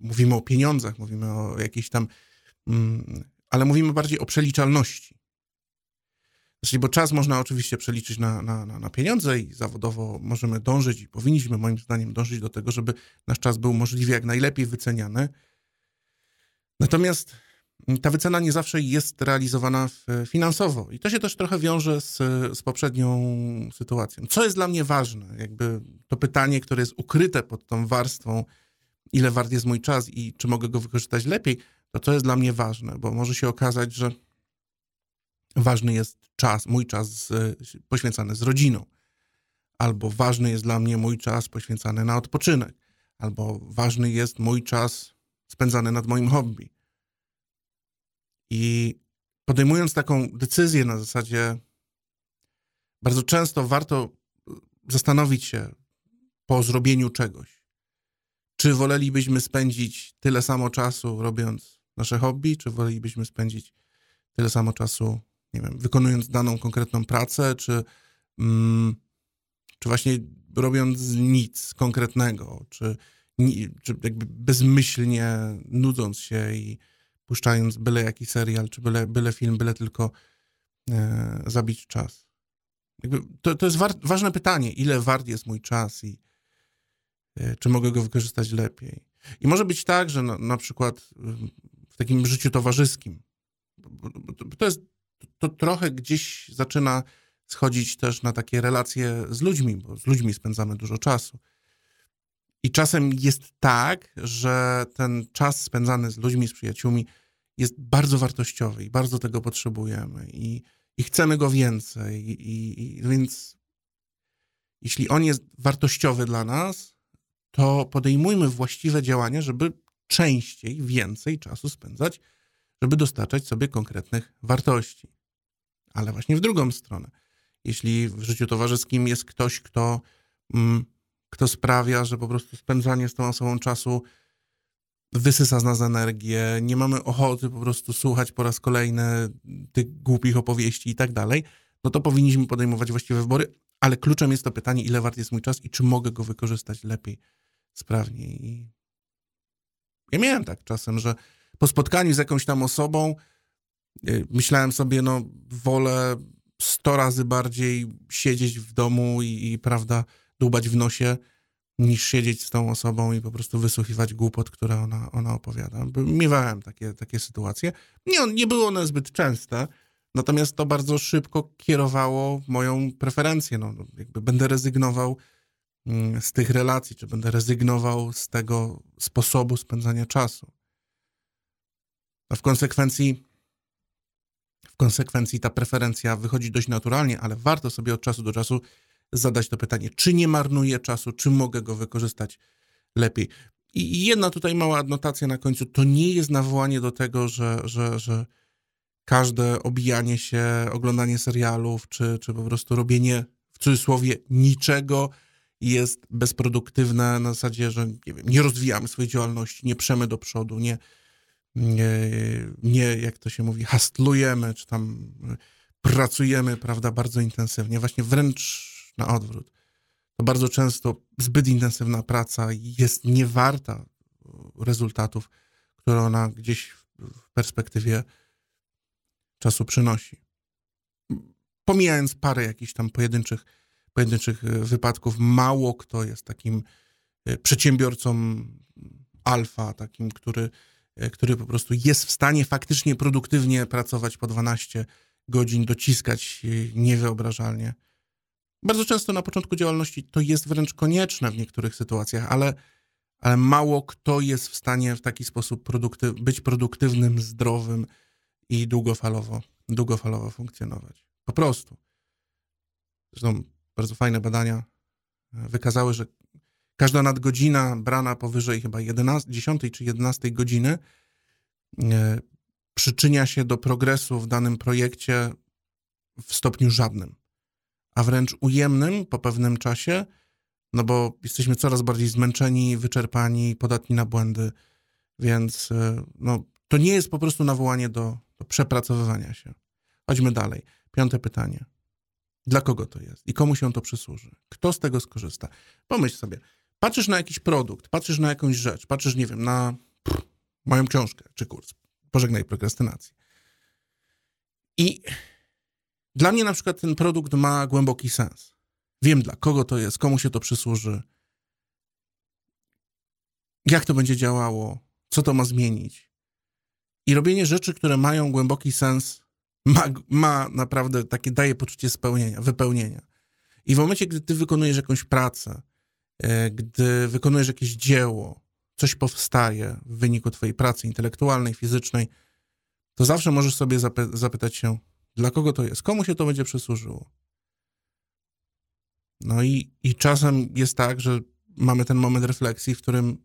mówimy 0.00 0.34
o 0.34 0.40
pieniądzach, 0.40 0.98
mówimy 0.98 1.32
o 1.32 1.58
jakiejś 1.58 1.88
tam, 1.90 2.08
mm, 2.66 3.24
ale 3.50 3.64
mówimy 3.64 3.92
bardziej 3.92 4.18
o 4.18 4.26
przeliczalności. 4.26 5.19
Znaczy, 6.64 6.78
bo 6.78 6.88
czas 6.88 7.12
można 7.12 7.40
oczywiście 7.40 7.76
przeliczyć 7.76 8.18
na, 8.18 8.42
na, 8.42 8.66
na, 8.66 8.90
pieniądze 8.90 9.38
i 9.38 9.52
zawodowo 9.52 10.18
możemy 10.22 10.60
dążyć 10.60 11.00
i 11.00 11.08
powinniśmy 11.08 11.58
moim 11.58 11.78
zdaniem 11.78 12.12
dążyć 12.12 12.40
do 12.40 12.48
tego, 12.48 12.70
żeby 12.70 12.94
nasz 13.28 13.38
czas 13.38 13.58
był 13.58 13.72
możliwie 13.72 14.14
jak 14.14 14.24
najlepiej 14.24 14.66
wyceniany. 14.66 15.28
Natomiast 16.80 17.36
ta 18.02 18.10
wycena 18.10 18.40
nie 18.40 18.52
zawsze 18.52 18.80
jest 18.80 19.22
realizowana 19.22 19.88
finansowo 20.26 20.90
i 20.90 20.98
to 20.98 21.10
się 21.10 21.18
też 21.18 21.36
trochę 21.36 21.58
wiąże 21.58 22.00
z, 22.00 22.16
z 22.58 22.62
poprzednią 22.62 23.20
sytuacją. 23.74 24.26
Co 24.26 24.44
jest 24.44 24.56
dla 24.56 24.68
mnie 24.68 24.84
ważne? 24.84 25.26
Jakby 25.38 25.80
to 26.08 26.16
pytanie, 26.16 26.60
które 26.60 26.82
jest 26.82 26.94
ukryte 26.96 27.42
pod 27.42 27.66
tą 27.66 27.86
warstwą, 27.86 28.44
ile 29.12 29.30
wart 29.30 29.52
jest 29.52 29.66
mój 29.66 29.80
czas 29.80 30.08
i 30.08 30.34
czy 30.34 30.48
mogę 30.48 30.68
go 30.68 30.80
wykorzystać 30.80 31.26
lepiej, 31.26 31.58
to 31.90 32.00
co 32.00 32.12
jest 32.12 32.24
dla 32.24 32.36
mnie 32.36 32.52
ważne, 32.52 32.98
bo 32.98 33.10
może 33.10 33.34
się 33.34 33.48
okazać, 33.48 33.94
że 33.94 34.10
ważny 35.56 35.92
jest 35.92 36.18
czas, 36.36 36.66
mój 36.66 36.86
czas 36.86 37.28
poświęcany 37.88 38.34
z 38.34 38.42
rodziną, 38.42 38.86
albo 39.78 40.10
ważny 40.10 40.50
jest 40.50 40.64
dla 40.64 40.80
mnie 40.80 40.96
mój 40.96 41.18
czas 41.18 41.48
poświęcany 41.48 42.04
na 42.04 42.16
odpoczynek, 42.16 42.74
albo 43.18 43.58
ważny 43.62 44.10
jest 44.10 44.38
mój 44.38 44.62
czas 44.62 45.14
spędzany 45.46 45.92
nad 45.92 46.06
moim 46.06 46.28
hobby. 46.28 46.70
I 48.50 48.94
podejmując 49.44 49.94
taką 49.94 50.28
decyzję 50.28 50.84
na 50.84 50.98
zasadzie, 50.98 51.58
bardzo 53.02 53.22
często 53.22 53.68
warto 53.68 54.16
zastanowić 54.88 55.44
się 55.44 55.74
po 56.46 56.62
zrobieniu 56.62 57.10
czegoś, 57.10 57.64
czy 58.56 58.74
wolelibyśmy 58.74 59.40
spędzić 59.40 60.14
tyle 60.20 60.42
samo 60.42 60.70
czasu 60.70 61.22
robiąc 61.22 61.80
nasze 61.96 62.18
hobby, 62.18 62.56
czy 62.56 62.70
wolelibyśmy 62.70 63.24
spędzić 63.24 63.74
tyle 64.32 64.50
samo 64.50 64.72
czasu 64.72 65.20
nie 65.54 65.60
wiem, 65.60 65.78
wykonując 65.78 66.28
daną 66.28 66.58
konkretną 66.58 67.04
pracę, 67.04 67.54
czy, 67.54 67.84
mm, 68.38 68.94
czy 69.78 69.88
właśnie 69.88 70.18
robiąc 70.56 71.14
nic 71.14 71.74
konkretnego, 71.74 72.66
czy, 72.68 72.96
czy 73.82 73.96
jakby 74.02 74.26
bezmyślnie 74.28 75.38
nudząc 75.64 76.18
się 76.18 76.54
i 76.54 76.78
puszczając 77.26 77.76
byle 77.76 78.02
jaki 78.02 78.26
serial, 78.26 78.68
czy 78.68 78.80
byle, 78.80 79.06
byle 79.06 79.32
film, 79.32 79.58
byle 79.58 79.74
tylko 79.74 80.10
e, 80.90 81.42
zabić 81.46 81.86
czas. 81.86 82.26
Jakby 83.02 83.20
to, 83.40 83.54
to 83.54 83.66
jest 83.66 83.76
war, 83.76 83.92
ważne 84.02 84.32
pytanie, 84.32 84.72
ile 84.72 85.00
wart 85.00 85.28
jest 85.28 85.46
mój 85.46 85.60
czas 85.60 86.04
i 86.04 86.18
e, 87.36 87.56
czy 87.56 87.68
mogę 87.68 87.92
go 87.92 88.02
wykorzystać 88.02 88.52
lepiej. 88.52 89.04
I 89.40 89.48
może 89.48 89.64
być 89.64 89.84
tak, 89.84 90.10
że 90.10 90.22
na, 90.22 90.38
na 90.38 90.56
przykład 90.56 91.10
w 91.88 91.96
takim 91.96 92.26
życiu 92.26 92.50
towarzyskim, 92.50 93.22
to 94.58 94.64
jest 94.64 94.80
to 95.38 95.48
trochę 95.48 95.90
gdzieś 95.90 96.48
zaczyna 96.48 97.02
schodzić 97.46 97.96
też 97.96 98.22
na 98.22 98.32
takie 98.32 98.60
relacje 98.60 99.24
z 99.30 99.42
ludźmi, 99.42 99.76
bo 99.76 99.96
z 99.96 100.06
ludźmi 100.06 100.34
spędzamy 100.34 100.76
dużo 100.76 100.98
czasu. 100.98 101.38
I 102.62 102.70
czasem 102.70 103.10
jest 103.12 103.42
tak, 103.60 104.08
że 104.16 104.84
ten 104.94 105.26
czas 105.32 105.60
spędzany 105.60 106.10
z 106.10 106.18
ludźmi, 106.18 106.48
z 106.48 106.52
przyjaciółmi 106.52 107.06
jest 107.58 107.74
bardzo 107.78 108.18
wartościowy 108.18 108.84
i 108.84 108.90
bardzo 108.90 109.18
tego 109.18 109.40
potrzebujemy 109.40 110.26
i, 110.32 110.62
i 110.96 111.02
chcemy 111.02 111.36
go 111.36 111.50
więcej. 111.50 112.30
I, 112.30 112.98
i, 112.98 113.02
więc 113.02 113.56
jeśli 114.82 115.08
on 115.08 115.24
jest 115.24 115.42
wartościowy 115.58 116.24
dla 116.24 116.44
nas, 116.44 116.94
to 117.50 117.84
podejmujmy 117.84 118.48
właściwe 118.48 119.02
działania, 119.02 119.42
żeby 119.42 119.72
częściej, 120.06 120.82
więcej 120.82 121.38
czasu 121.38 121.68
spędzać 121.68 122.20
żeby 122.82 122.96
dostarczać 122.96 123.46
sobie 123.46 123.68
konkretnych 123.68 124.32
wartości. 124.42 125.08
Ale 125.94 126.12
właśnie 126.12 126.36
w 126.36 126.40
drugą 126.40 126.70
stronę. 126.70 127.10
Jeśli 127.64 128.08
w 128.08 128.22
życiu 128.22 128.46
towarzyskim 128.46 129.08
jest 129.08 129.24
ktoś, 129.24 129.60
kto, 129.60 130.00
mm, 130.54 130.84
kto 131.30 131.48
sprawia, 131.48 132.04
że 132.04 132.18
po 132.18 132.28
prostu 132.28 132.56
spędzanie 132.56 133.08
z 133.08 133.14
tą 133.14 133.28
osobą 133.28 133.58
czasu 133.58 134.02
wysysa 135.12 135.60
z 135.60 135.64
nas 135.64 135.80
energię, 135.80 136.58
nie 136.62 136.76
mamy 136.76 137.04
ochoty 137.04 137.50
po 137.50 137.60
prostu 137.60 137.92
słuchać 137.92 138.32
po 138.32 138.42
raz 138.42 138.60
kolejny 138.60 139.02
tych 139.72 140.02
głupich 140.02 140.36
opowieści 140.36 140.90
i 140.90 140.94
tak 140.94 141.12
dalej, 141.12 141.44
no 141.84 141.90
to 141.90 142.00
powinniśmy 142.00 142.46
podejmować 142.46 142.90
właściwe 142.90 143.20
wybory, 143.20 143.54
ale 143.80 143.96
kluczem 143.96 144.30
jest 144.30 144.44
to 144.44 144.50
pytanie, 144.50 144.82
ile 144.82 145.00
wart 145.00 145.16
jest 145.16 145.32
mój 145.32 145.40
czas 145.40 145.64
i 145.64 145.70
czy 145.70 145.82
mogę 145.82 146.10
go 146.10 146.24
wykorzystać 146.24 146.84
lepiej, 146.84 147.18
sprawniej. 147.72 148.44
I 148.46 148.70
ja 150.12 150.18
miałem 150.18 150.44
tak 150.44 150.64
czasem, 150.64 150.98
że 150.98 151.14
po 151.60 151.66
spotkaniu 151.66 152.14
z 152.14 152.18
jakąś 152.18 152.44
tam 152.44 152.62
osobą 152.62 153.14
y, 154.08 154.26
myślałem 154.30 154.72
sobie, 154.72 155.02
no 155.02 155.22
wolę 155.48 156.16
sto 156.62 156.96
razy 156.96 157.24
bardziej 157.24 157.86
siedzieć 158.10 158.60
w 158.60 158.72
domu 158.72 159.22
i, 159.22 159.52
i 159.52 159.58
prawda, 159.58 160.04
dłubać 160.38 160.68
w 160.68 160.76
nosie, 160.76 161.16
niż 161.78 162.02
siedzieć 162.02 162.44
z 162.44 162.50
tą 162.50 162.70
osobą 162.70 163.12
i 163.12 163.20
po 163.20 163.30
prostu 163.30 163.58
wysłuchiwać 163.58 164.14
głupot, 164.14 164.50
które 164.50 164.80
ona, 164.80 165.10
ona 165.12 165.34
opowiada. 165.34 165.86
Miewałem 165.96 166.62
takie, 166.62 166.94
takie 166.94 167.18
sytuacje. 167.18 167.72
Nie, 168.06 168.26
nie 168.26 168.46
były 168.46 168.66
one 168.66 168.86
zbyt 168.86 169.12
częste, 169.12 169.68
Natomiast 170.14 170.56
to 170.56 170.66
bardzo 170.66 170.98
szybko 170.98 171.50
kierowało 171.56 172.42
moją 172.48 172.92
preferencję. 172.92 173.58
No, 173.58 173.74
jakby 173.98 174.20
będę 174.20 174.48
rezygnował 174.48 175.16
mm, 175.86 176.22
z 176.22 176.32
tych 176.32 176.50
relacji, 176.50 176.96
czy 176.96 177.06
będę 177.06 177.30
rezygnował 177.30 178.12
z 178.12 178.28
tego 178.28 178.82
sposobu 179.00 179.56
spędzania 179.56 180.06
czasu. 180.06 180.52
A 182.30 182.36
w 182.36 182.42
konsekwencji, 182.42 183.24
w 184.68 184.76
konsekwencji 184.76 185.40
ta 185.40 185.50
preferencja 185.50 186.16
wychodzi 186.16 186.50
dość 186.50 186.68
naturalnie, 186.68 187.20
ale 187.20 187.36
warto 187.36 187.70
sobie 187.70 187.94
od 187.94 188.00
czasu 188.00 188.22
do 188.22 188.32
czasu 188.32 188.60
zadać 189.12 189.48
to 189.48 189.56
pytanie, 189.56 189.90
czy 189.96 190.14
nie 190.14 190.28
marnuję 190.28 190.78
czasu, 190.78 191.12
czy 191.12 191.30
mogę 191.30 191.62
go 191.62 191.74
wykorzystać 191.74 192.38
lepiej. 192.96 193.28
I 193.74 194.04
jedna 194.06 194.30
tutaj 194.30 194.54
mała 194.54 194.78
adnotacja 194.78 195.26
na 195.26 195.38
końcu. 195.38 195.66
To 195.66 195.84
nie 195.84 196.12
jest 196.12 196.30
nawołanie 196.30 196.80
do 196.80 196.92
tego, 196.92 197.28
że, 197.28 197.60
że, 197.64 197.98
że 197.98 198.26
każde 199.04 199.62
obijanie 199.62 200.18
się, 200.18 200.44
oglądanie 200.72 201.18
serialów, 201.18 201.88
czy, 201.88 202.18
czy 202.18 202.34
po 202.34 202.42
prostu 202.42 202.76
robienie 202.76 203.24
w 203.50 203.58
cudzysłowie 203.58 204.16
niczego 204.30 205.10
jest 205.60 206.06
bezproduktywne 206.10 207.20
na 207.20 207.34
zasadzie, 207.34 207.70
że 207.70 207.86
nie, 207.86 208.14
wiem, 208.14 208.28
nie 208.28 208.42
rozwijamy 208.42 208.88
swojej 208.88 209.08
działalności, 209.08 209.66
nie 209.66 209.76
przemy 209.76 210.06
do 210.06 210.18
przodu, 210.18 210.58
nie, 210.58 210.78
nie, 211.54 212.96
jak 213.00 213.18
to 213.18 213.30
się 213.30 213.42
mówi, 213.42 213.64
hastlujemy, 213.64 214.54
czy 214.54 214.66
tam 214.66 215.12
pracujemy, 215.80 216.56
prawda, 216.56 216.90
bardzo 216.90 217.20
intensywnie. 217.20 217.80
Właśnie 217.80 218.04
wręcz 218.04 218.70
na 218.98 219.08
odwrót. 219.08 219.50
To 220.16 220.24
bardzo 220.24 220.48
często 220.48 221.02
zbyt 221.18 221.48
intensywna 221.48 222.02
praca 222.02 222.48
jest 222.52 223.04
niewarta 223.04 223.84
rezultatów, 224.58 225.30
które 225.76 226.00
ona 226.00 226.28
gdzieś 226.28 226.70
w 226.98 227.30
perspektywie 227.34 228.04
czasu 229.38 229.64
przynosi. 229.64 230.20
Pomijając 231.64 232.14
parę 232.14 232.44
jakichś 232.44 232.72
tam 232.72 232.90
pojedynczych, 232.90 233.44
pojedynczych 233.92 234.44
e, 234.44 234.48
wypadków, 234.48 235.18
mało 235.18 235.74
kto 235.74 236.04
jest 236.04 236.22
takim 236.22 236.62
e, 237.24 237.36
przedsiębiorcą 237.36 238.44
alfa, 239.24 239.74
takim, 239.74 240.10
który, 240.10 240.50
który 241.12 241.36
po 241.36 241.46
prostu 241.46 241.74
jest 241.84 242.04
w 242.04 242.10
stanie 242.10 242.44
faktycznie 242.44 242.96
produktywnie 242.96 243.66
pracować 243.66 244.16
po 244.16 244.26
12 244.26 244.86
godzin, 245.28 245.64
dociskać 245.64 246.42
niewyobrażalnie. 246.74 247.74
Bardzo 248.62 248.84
często 248.84 249.12
na 249.12 249.22
początku 249.22 249.56
działalności 249.56 250.04
to 250.04 250.20
jest 250.20 250.48
wręcz 250.48 250.74
konieczne 250.74 251.30
w 251.30 251.38
niektórych 251.38 251.74
sytuacjach, 251.74 252.32
ale, 252.32 252.54
ale 253.20 253.36
mało 253.36 253.82
kto 253.82 254.20
jest 254.20 254.48
w 254.48 254.56
stanie 254.56 254.96
w 254.96 255.00
taki 255.00 255.24
sposób 255.24 255.64
produktyw 255.64 256.14
być 256.20 256.40
produktywnym, 256.40 257.22
zdrowym 257.22 257.86
i 258.48 258.68
długofalowo, 258.68 259.40
długofalowo 259.68 260.30
funkcjonować. 260.30 261.04
Po 261.24 261.32
prostu. 261.32 261.76
Zresztą 263.12 263.42
bardzo 263.76 263.94
fajne 263.94 264.20
badania 264.20 264.54
e, 265.34 265.48
wykazały, 265.48 265.94
że 265.94 266.06
każda 266.80 267.02
nadgodzina 267.02 267.76
brana 267.76 268.16
powyżej 268.16 268.60
chyba 268.60 268.80
11, 268.80 269.30
10 269.30 269.62
czy 269.72 269.84
11 269.84 270.30
godziny 270.30 270.78
e, 271.82 272.18
przyczynia 272.74 273.26
się 273.26 273.44
do 273.44 273.58
progresu 273.58 274.20
w 274.20 274.26
danym 274.26 274.58
projekcie 274.58 275.30
w 276.22 276.34
stopniu 276.34 276.70
żadnym 276.70 277.14
a 277.94 278.02
wręcz 278.02 278.36
ujemnym 278.40 279.06
po 279.06 279.18
pewnym 279.18 279.56
czasie, 279.56 280.06
no 280.72 280.84
bo 280.84 281.18
jesteśmy 281.22 281.56
coraz 281.56 281.82
bardziej 281.82 282.08
zmęczeni, 282.08 282.76
wyczerpani, 282.76 283.56
podatni 283.56 283.96
na 283.96 284.04
błędy, 284.04 284.52
więc 285.18 285.72
e, 285.72 286.02
no, 286.18 286.44
to 286.68 286.76
nie 286.76 286.92
jest 286.92 287.10
po 287.10 287.18
prostu 287.18 287.44
nawołanie 287.44 287.88
do, 287.88 288.18
do 288.38 288.44
przepracowywania 288.44 289.34
się. 289.34 289.54
Chodźmy 290.06 290.32
dalej. 290.32 290.62
Piąte 290.90 291.18
pytanie. 291.18 291.64
Dla 292.46 292.60
kogo 292.60 292.86
to 292.86 293.00
jest 293.00 293.28
i 293.28 293.34
komu 293.34 293.56
się 293.56 293.72
to 293.72 293.80
przysłuży? 293.80 294.30
Kto 294.48 294.72
z 294.72 294.78
tego 294.78 295.00
skorzysta? 295.00 295.48
Pomyśl 295.88 296.16
sobie, 296.16 296.38
patrzysz 296.80 297.08
na 297.08 297.16
jakiś 297.16 297.38
produkt, 297.38 297.88
patrzysz 297.88 298.18
na 298.18 298.28
jakąś 298.28 298.56
rzecz, 298.56 298.86
patrzysz, 298.86 299.14
nie 299.14 299.26
wiem, 299.26 299.42
na 299.44 299.74
pff, 300.02 300.22
moją 300.66 300.86
książkę 300.86 301.24
czy 301.34 301.46
kurs. 301.46 301.74
Pożegnaj 302.10 302.44
prokrastynację. 302.44 303.14
I 304.78 305.02
dla 306.14 306.32
mnie 306.32 306.44
na 306.44 306.52
przykład 306.52 306.80
ten 306.80 306.94
produkt 306.94 307.34
ma 307.34 307.66
głęboki 307.66 308.10
sens. 308.10 308.54
Wiem 309.02 309.22
dla 309.22 309.36
kogo 309.36 309.64
to 309.64 309.78
jest, 309.78 309.98
komu 309.98 310.18
się 310.18 310.30
to 310.30 310.40
przysłuży, 310.40 311.02
jak 313.66 313.84
to 313.84 313.94
będzie 313.94 314.16
działało, 314.16 314.78
co 315.08 315.22
to 315.22 315.34
ma 315.34 315.44
zmienić. 315.44 316.10
I 317.06 317.14
robienie 317.14 317.46
rzeczy, 317.46 317.74
które 317.74 317.96
mają 317.96 318.32
głęboki 318.32 318.72
sens, 318.72 319.20
ma, 319.66 319.84
ma 320.08 320.48
naprawdę 320.48 321.04
takie, 321.04 321.30
daje 321.30 321.54
poczucie 321.54 321.90
spełnienia, 321.90 322.40
wypełnienia. 322.40 323.02
I 323.66 323.74
w 323.74 323.78
momencie, 323.78 324.06
gdy 324.06 324.20
ty 324.20 324.34
wykonujesz 324.34 324.76
jakąś 324.76 325.04
pracę, 325.04 325.62
gdy 326.50 327.08
wykonujesz 327.08 327.48
jakieś 327.48 327.76
dzieło, 327.76 328.40
coś 328.76 328.94
powstaje 328.94 329.76
w 329.86 329.98
wyniku 329.98 330.30
twojej 330.30 330.54
pracy 330.54 330.86
intelektualnej, 330.86 331.54
fizycznej, 331.54 332.08
to 332.94 333.04
zawsze 333.04 333.30
możesz 333.30 333.54
sobie 333.54 333.78
zapy 333.78 334.08
zapytać 334.12 334.56
się, 334.56 334.78
dla 335.16 335.30
kogo 335.30 335.52
to 335.52 335.64
jest? 335.64 335.82
Komu 335.82 336.04
się 336.04 336.14
to 336.14 336.26
będzie 336.26 336.44
przysłużyło? 336.44 337.10
No 339.20 339.42
i, 339.42 339.70
i 339.82 339.94
czasem 339.94 340.48
jest 340.54 340.76
tak, 340.76 341.00
że 341.00 341.20
mamy 341.56 341.84
ten 341.84 341.96
moment 341.96 342.24
refleksji, 342.24 342.74
w 342.74 342.82
którym 342.82 343.18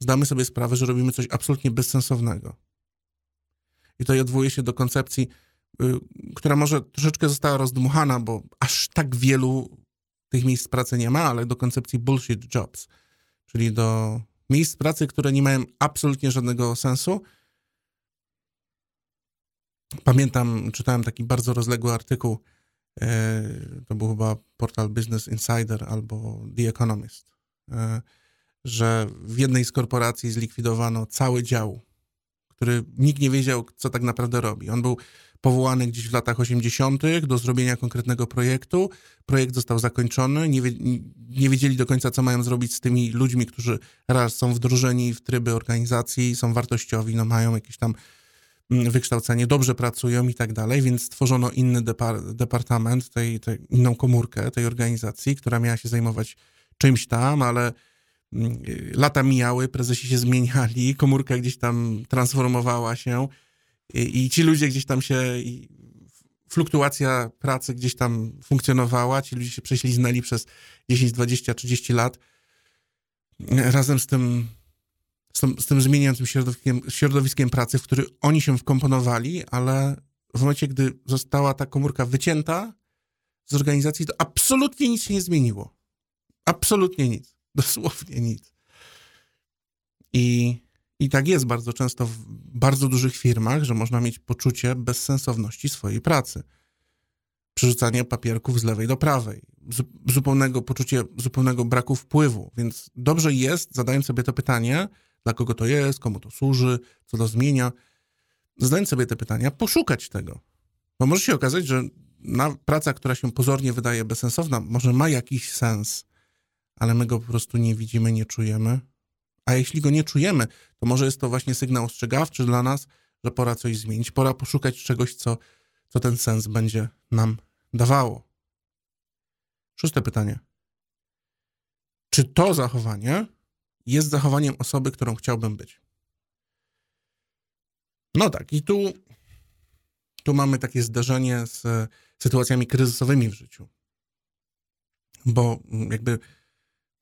zdamy 0.00 0.26
sobie 0.26 0.44
sprawę, 0.44 0.76
że 0.76 0.86
robimy 0.86 1.12
coś 1.12 1.26
absolutnie 1.30 1.70
bezsensownego. 1.70 2.56
I 3.98 4.04
to 4.04 4.12
odwołuje 4.20 4.50
się 4.50 4.62
do 4.62 4.72
koncepcji, 4.72 5.28
y, 5.82 5.86
która 6.34 6.56
może 6.56 6.80
troszeczkę 6.80 7.28
została 7.28 7.56
rozdmuchana, 7.56 8.20
bo 8.20 8.42
aż 8.60 8.88
tak 8.88 9.16
wielu 9.16 9.79
tych 10.30 10.44
miejsc 10.44 10.68
pracy 10.68 10.98
nie 10.98 11.10
ma, 11.10 11.22
ale 11.22 11.46
do 11.46 11.56
koncepcji 11.56 11.98
bullshit 11.98 12.54
jobs, 12.54 12.88
czyli 13.46 13.72
do 13.72 14.20
miejsc 14.50 14.76
pracy, 14.76 15.06
które 15.06 15.32
nie 15.32 15.42
mają 15.42 15.64
absolutnie 15.78 16.30
żadnego 16.30 16.76
sensu, 16.76 17.20
Pamiętam, 20.04 20.70
czytałem 20.72 21.04
taki 21.04 21.24
bardzo 21.24 21.54
rozległy 21.54 21.92
artykuł, 21.92 22.38
e, 23.00 23.42
to 23.86 23.94
był 23.94 24.08
chyba 24.08 24.36
portal 24.56 24.88
Business 24.88 25.28
Insider 25.28 25.84
albo 25.88 26.46
The 26.56 26.68
Economist, 26.68 27.30
e, 27.70 28.02
że 28.64 29.06
w 29.22 29.38
jednej 29.38 29.64
z 29.64 29.72
korporacji 29.72 30.30
zlikwidowano 30.30 31.06
cały 31.06 31.42
dział, 31.42 31.80
który 32.48 32.84
nikt 32.98 33.20
nie 33.20 33.30
wiedział, 33.30 33.66
co 33.76 33.90
tak 33.90 34.02
naprawdę 34.02 34.40
robi. 34.40 34.70
On 34.70 34.82
był 34.82 34.96
powołany 35.40 35.86
gdzieś 35.86 36.08
w 36.08 36.12
latach 36.12 36.40
80. 36.40 37.02
do 37.26 37.38
zrobienia 37.38 37.76
konkretnego 37.76 38.26
projektu. 38.26 38.90
Projekt 39.26 39.54
został 39.54 39.78
zakończony. 39.78 40.48
Nie, 40.48 40.60
nie 41.28 41.50
wiedzieli 41.50 41.76
do 41.76 41.86
końca, 41.86 42.10
co 42.10 42.22
mają 42.22 42.42
zrobić 42.42 42.74
z 42.74 42.80
tymi 42.80 43.10
ludźmi, 43.10 43.46
którzy 43.46 43.78
raz 44.08 44.36
są 44.36 44.54
wdrożeni 44.54 45.14
w 45.14 45.20
tryby 45.20 45.54
organizacji, 45.54 46.36
są 46.36 46.52
wartościowi, 46.52 47.14
no 47.14 47.24
mają 47.24 47.54
jakieś 47.54 47.76
tam 47.76 47.94
Mm, 48.70 48.90
wykształcenie, 48.90 49.46
dobrze 49.46 49.74
pracują 49.74 50.28
i 50.28 50.34
tak 50.34 50.52
dalej, 50.52 50.82
więc 50.82 51.02
stworzono 51.02 51.50
inny 51.50 51.82
depar 51.82 52.22
departament, 52.34 53.10
tej, 53.10 53.40
tej, 53.40 53.58
inną 53.70 53.94
komórkę 53.94 54.50
tej 54.50 54.66
organizacji, 54.66 55.36
która 55.36 55.60
miała 55.60 55.76
się 55.76 55.88
zajmować 55.88 56.36
czymś 56.78 57.06
tam, 57.06 57.42
ale 57.42 57.72
mm, 58.32 58.62
lata 58.94 59.22
mijały, 59.22 59.68
prezesi 59.68 60.08
się 60.08 60.18
zmieniali, 60.18 60.94
komórka 60.94 61.38
gdzieś 61.38 61.58
tam 61.58 62.02
transformowała 62.08 62.96
się 62.96 63.28
i, 63.94 64.30
ci 64.30 64.42
ludzie 64.42 64.68
gdzieś 64.68 64.84
tam 64.84 65.02
się, 65.02 65.22
fluktuacja 66.48 67.30
pracy 67.38 67.74
gdzieś 67.74 67.96
tam 67.96 68.32
funkcjonowała, 68.44 69.22
ci 69.22 69.36
ludzie 69.36 69.50
się 69.50 69.62
prześliznęli 69.62 70.22
przez 70.22 70.46
10, 70.90 71.12
20, 71.12 71.54
30 71.54 71.92
lat. 71.92 72.18
Razem 73.50 73.98
z 73.98 74.06
tym 74.06 74.48
z 75.32 75.40
tym, 75.40 75.56
z 75.60 75.66
tym 75.66 75.80
zmieniającym 75.80 76.26
środowiskiem, 76.26 76.80
środowiskiem 76.88 77.50
pracy, 77.50 77.78
w 77.78 77.82
który 77.82 78.04
oni 78.20 78.40
się 78.40 78.58
wkomponowali, 78.58 79.44
ale 79.50 79.96
w 80.36 80.40
momencie, 80.40 80.68
gdy 80.68 80.98
została 81.06 81.54
ta 81.54 81.66
komórka 81.66 82.06
wycięta 82.06 82.74
z 83.46 83.54
organizacji, 83.54 84.06
to 84.06 84.14
absolutnie 84.18 84.88
nic 84.88 85.02
się 85.02 85.14
nie 85.14 85.20
zmieniło. 85.20 85.76
Absolutnie 86.44 87.08
nic. 87.08 87.36
Dosłownie 87.54 88.20
nic. 88.20 88.54
I, 90.12 90.56
I 91.00 91.08
tak 91.08 91.28
jest 91.28 91.44
bardzo 91.44 91.72
często 91.72 92.06
w 92.06 92.16
bardzo 92.54 92.88
dużych 92.88 93.16
firmach, 93.16 93.64
że 93.64 93.74
można 93.74 94.00
mieć 94.00 94.18
poczucie 94.18 94.74
bezsensowności 94.74 95.68
swojej 95.68 96.00
pracy. 96.00 96.42
Przerzucanie 97.54 98.04
papierków 98.04 98.60
z 98.60 98.64
lewej 98.64 98.86
do 98.86 98.96
prawej, 98.96 99.42
zupełnego 100.06 100.62
poczucie 100.62 101.02
zupełnego 101.18 101.64
braku 101.64 101.96
wpływu. 101.96 102.52
Więc 102.56 102.90
dobrze 102.96 103.32
jest, 103.32 103.74
zadając 103.74 104.06
sobie 104.06 104.22
to 104.22 104.32
pytanie, 104.32 104.88
dla 105.24 105.32
kogo 105.34 105.54
to 105.54 105.66
jest, 105.66 106.00
komu 106.00 106.20
to 106.20 106.30
służy, 106.30 106.78
co 107.06 107.16
to 107.16 107.28
zmienia. 107.28 107.72
Zadając 108.56 108.88
sobie 108.88 109.06
te 109.06 109.16
pytania, 109.16 109.50
poszukać 109.50 110.08
tego. 110.08 110.40
Bo 110.98 111.06
może 111.06 111.22
się 111.22 111.34
okazać, 111.34 111.66
że 111.66 111.82
praca, 112.64 112.92
która 112.92 113.14
się 113.14 113.32
pozornie 113.32 113.72
wydaje 113.72 114.04
bezsensowna, 114.04 114.60
może 114.60 114.92
ma 114.92 115.08
jakiś 115.08 115.52
sens, 115.52 116.04
ale 116.76 116.94
my 116.94 117.06
go 117.06 117.20
po 117.20 117.26
prostu 117.26 117.58
nie 117.58 117.74
widzimy, 117.74 118.12
nie 118.12 118.24
czujemy. 118.24 118.80
A 119.50 119.54
jeśli 119.54 119.80
go 119.80 119.90
nie 119.90 120.04
czujemy, 120.04 120.46
to 120.78 120.86
może 120.86 121.04
jest 121.04 121.20
to 121.20 121.28
właśnie 121.28 121.54
sygnał 121.54 121.84
ostrzegawczy 121.84 122.44
dla 122.46 122.62
nas, 122.62 122.86
że 123.24 123.30
pora 123.30 123.54
coś 123.54 123.78
zmienić, 123.78 124.10
pora 124.10 124.34
poszukać 124.34 124.84
czegoś, 124.84 125.14
co, 125.14 125.38
co 125.88 126.00
ten 126.00 126.16
sens 126.16 126.46
będzie 126.46 126.88
nam 127.10 127.36
dawało. 127.74 128.28
Szóste 129.76 130.02
pytanie. 130.02 130.38
Czy 132.10 132.24
to 132.24 132.54
zachowanie 132.54 133.26
jest 133.86 134.08
zachowaniem 134.08 134.54
osoby, 134.58 134.90
którą 134.90 135.14
chciałbym 135.14 135.56
być? 135.56 135.80
No 138.14 138.30
tak, 138.30 138.52
i 138.52 138.62
tu, 138.62 138.92
tu 140.24 140.34
mamy 140.34 140.58
takie 140.58 140.82
zdarzenie 140.82 141.46
z 141.46 141.90
sytuacjami 142.18 142.66
kryzysowymi 142.66 143.28
w 143.28 143.34
życiu. 143.34 143.68
Bo 145.26 145.58
jakby 145.90 146.18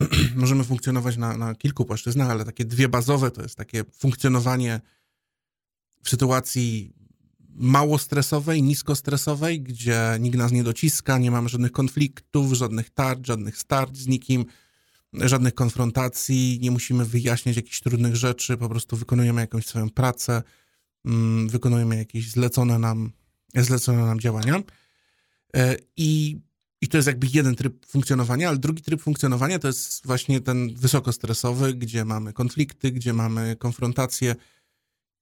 możemy 0.36 0.64
funkcjonować 0.64 1.16
na, 1.16 1.36
na 1.36 1.54
kilku 1.54 1.84
płaszczyznach, 1.84 2.30
ale 2.30 2.44
takie 2.44 2.64
dwie 2.64 2.88
bazowe 2.88 3.30
to 3.30 3.42
jest 3.42 3.56
takie 3.56 3.84
funkcjonowanie 3.92 4.80
w 6.02 6.08
sytuacji 6.08 6.92
mało 7.58 7.98
stresowej, 7.98 8.62
nisko 8.62 8.96
stresowej, 8.96 9.60
gdzie 9.60 10.16
nikt 10.20 10.38
nas 10.38 10.52
nie 10.52 10.64
dociska, 10.64 11.18
nie 11.18 11.30
mamy 11.30 11.48
żadnych 11.48 11.72
konfliktów, 11.72 12.52
żadnych 12.52 12.90
tarć, 12.90 13.26
żadnych 13.26 13.58
starć 13.58 13.96
z 13.96 14.06
nikim, 14.06 14.44
żadnych 15.12 15.54
konfrontacji, 15.54 16.58
nie 16.62 16.70
musimy 16.70 17.04
wyjaśniać 17.04 17.56
jakichś 17.56 17.80
trudnych 17.80 18.16
rzeczy, 18.16 18.56
po 18.56 18.68
prostu 18.68 18.96
wykonujemy 18.96 19.40
jakąś 19.40 19.66
swoją 19.66 19.90
pracę, 19.90 20.42
mm, 21.04 21.48
wykonujemy 21.48 21.96
jakieś 21.96 22.30
zlecone 22.30 22.78
nam, 22.78 23.12
zlecone 23.54 24.06
nam 24.06 24.20
działania. 24.20 24.62
E, 25.56 25.76
I, 25.96 26.40
I 26.80 26.88
to 26.88 26.98
jest 26.98 27.06
jakby 27.06 27.26
jeden 27.32 27.56
tryb 27.56 27.86
funkcjonowania, 27.86 28.48
ale 28.48 28.58
drugi 28.58 28.82
tryb 28.82 29.02
funkcjonowania 29.02 29.58
to 29.58 29.66
jest 29.66 30.06
właśnie 30.06 30.40
ten 30.40 30.74
wysokostresowy, 30.74 31.74
gdzie 31.74 32.04
mamy 32.04 32.32
konflikty, 32.32 32.92
gdzie 32.92 33.12
mamy 33.12 33.56
konfrontacje, 33.56 34.34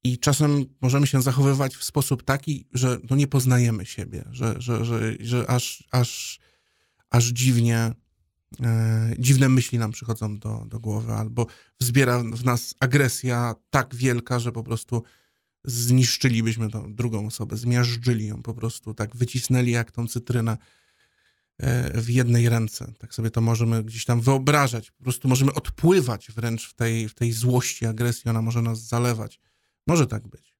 i 0.06 0.18
czasem 0.18 0.64
możemy 0.80 1.06
się 1.06 1.22
zachowywać 1.22 1.76
w 1.76 1.84
sposób 1.84 2.22
taki, 2.22 2.66
że 2.72 2.98
no 3.10 3.16
nie 3.16 3.26
poznajemy 3.26 3.86
siebie, 3.86 4.24
że, 4.30 4.54
że, 4.58 4.84
że, 4.84 5.12
że 5.20 5.50
aż, 5.50 5.84
aż, 5.90 6.40
aż 7.10 7.24
dziwnie, 7.24 7.92
e, 8.62 9.14
dziwne 9.18 9.48
myśli 9.48 9.78
nam 9.78 9.92
przychodzą 9.92 10.38
do, 10.38 10.64
do 10.68 10.80
głowy, 10.80 11.12
albo 11.12 11.46
wzbiera 11.80 12.18
w 12.18 12.44
nas 12.44 12.74
agresja 12.80 13.54
tak 13.70 13.94
wielka, 13.94 14.38
że 14.38 14.52
po 14.52 14.62
prostu 14.62 15.02
zniszczylibyśmy 15.64 16.70
tą 16.70 16.94
drugą 16.94 17.26
osobę, 17.26 17.56
zmiażdżyli 17.56 18.26
ją 18.26 18.42
po 18.42 18.54
prostu, 18.54 18.94
tak 18.94 19.16
wycisnęli 19.16 19.70
jak 19.70 19.92
tą 19.92 20.08
cytrynę 20.08 20.56
w 21.94 22.08
jednej 22.08 22.48
ręce. 22.48 22.92
Tak 22.98 23.14
sobie 23.14 23.30
to 23.30 23.40
możemy 23.40 23.84
gdzieś 23.84 24.04
tam 24.04 24.20
wyobrażać. 24.20 24.90
Po 24.90 25.02
prostu 25.02 25.28
możemy 25.28 25.54
odpływać 25.54 26.30
wręcz 26.30 26.68
w 26.68 26.74
tej, 26.74 27.08
w 27.08 27.14
tej 27.14 27.32
złości, 27.32 27.86
agresji, 27.86 28.30
ona 28.30 28.42
może 28.42 28.62
nas 28.62 28.80
zalewać. 28.80 29.40
Może 29.86 30.06
tak 30.06 30.28
być. 30.28 30.56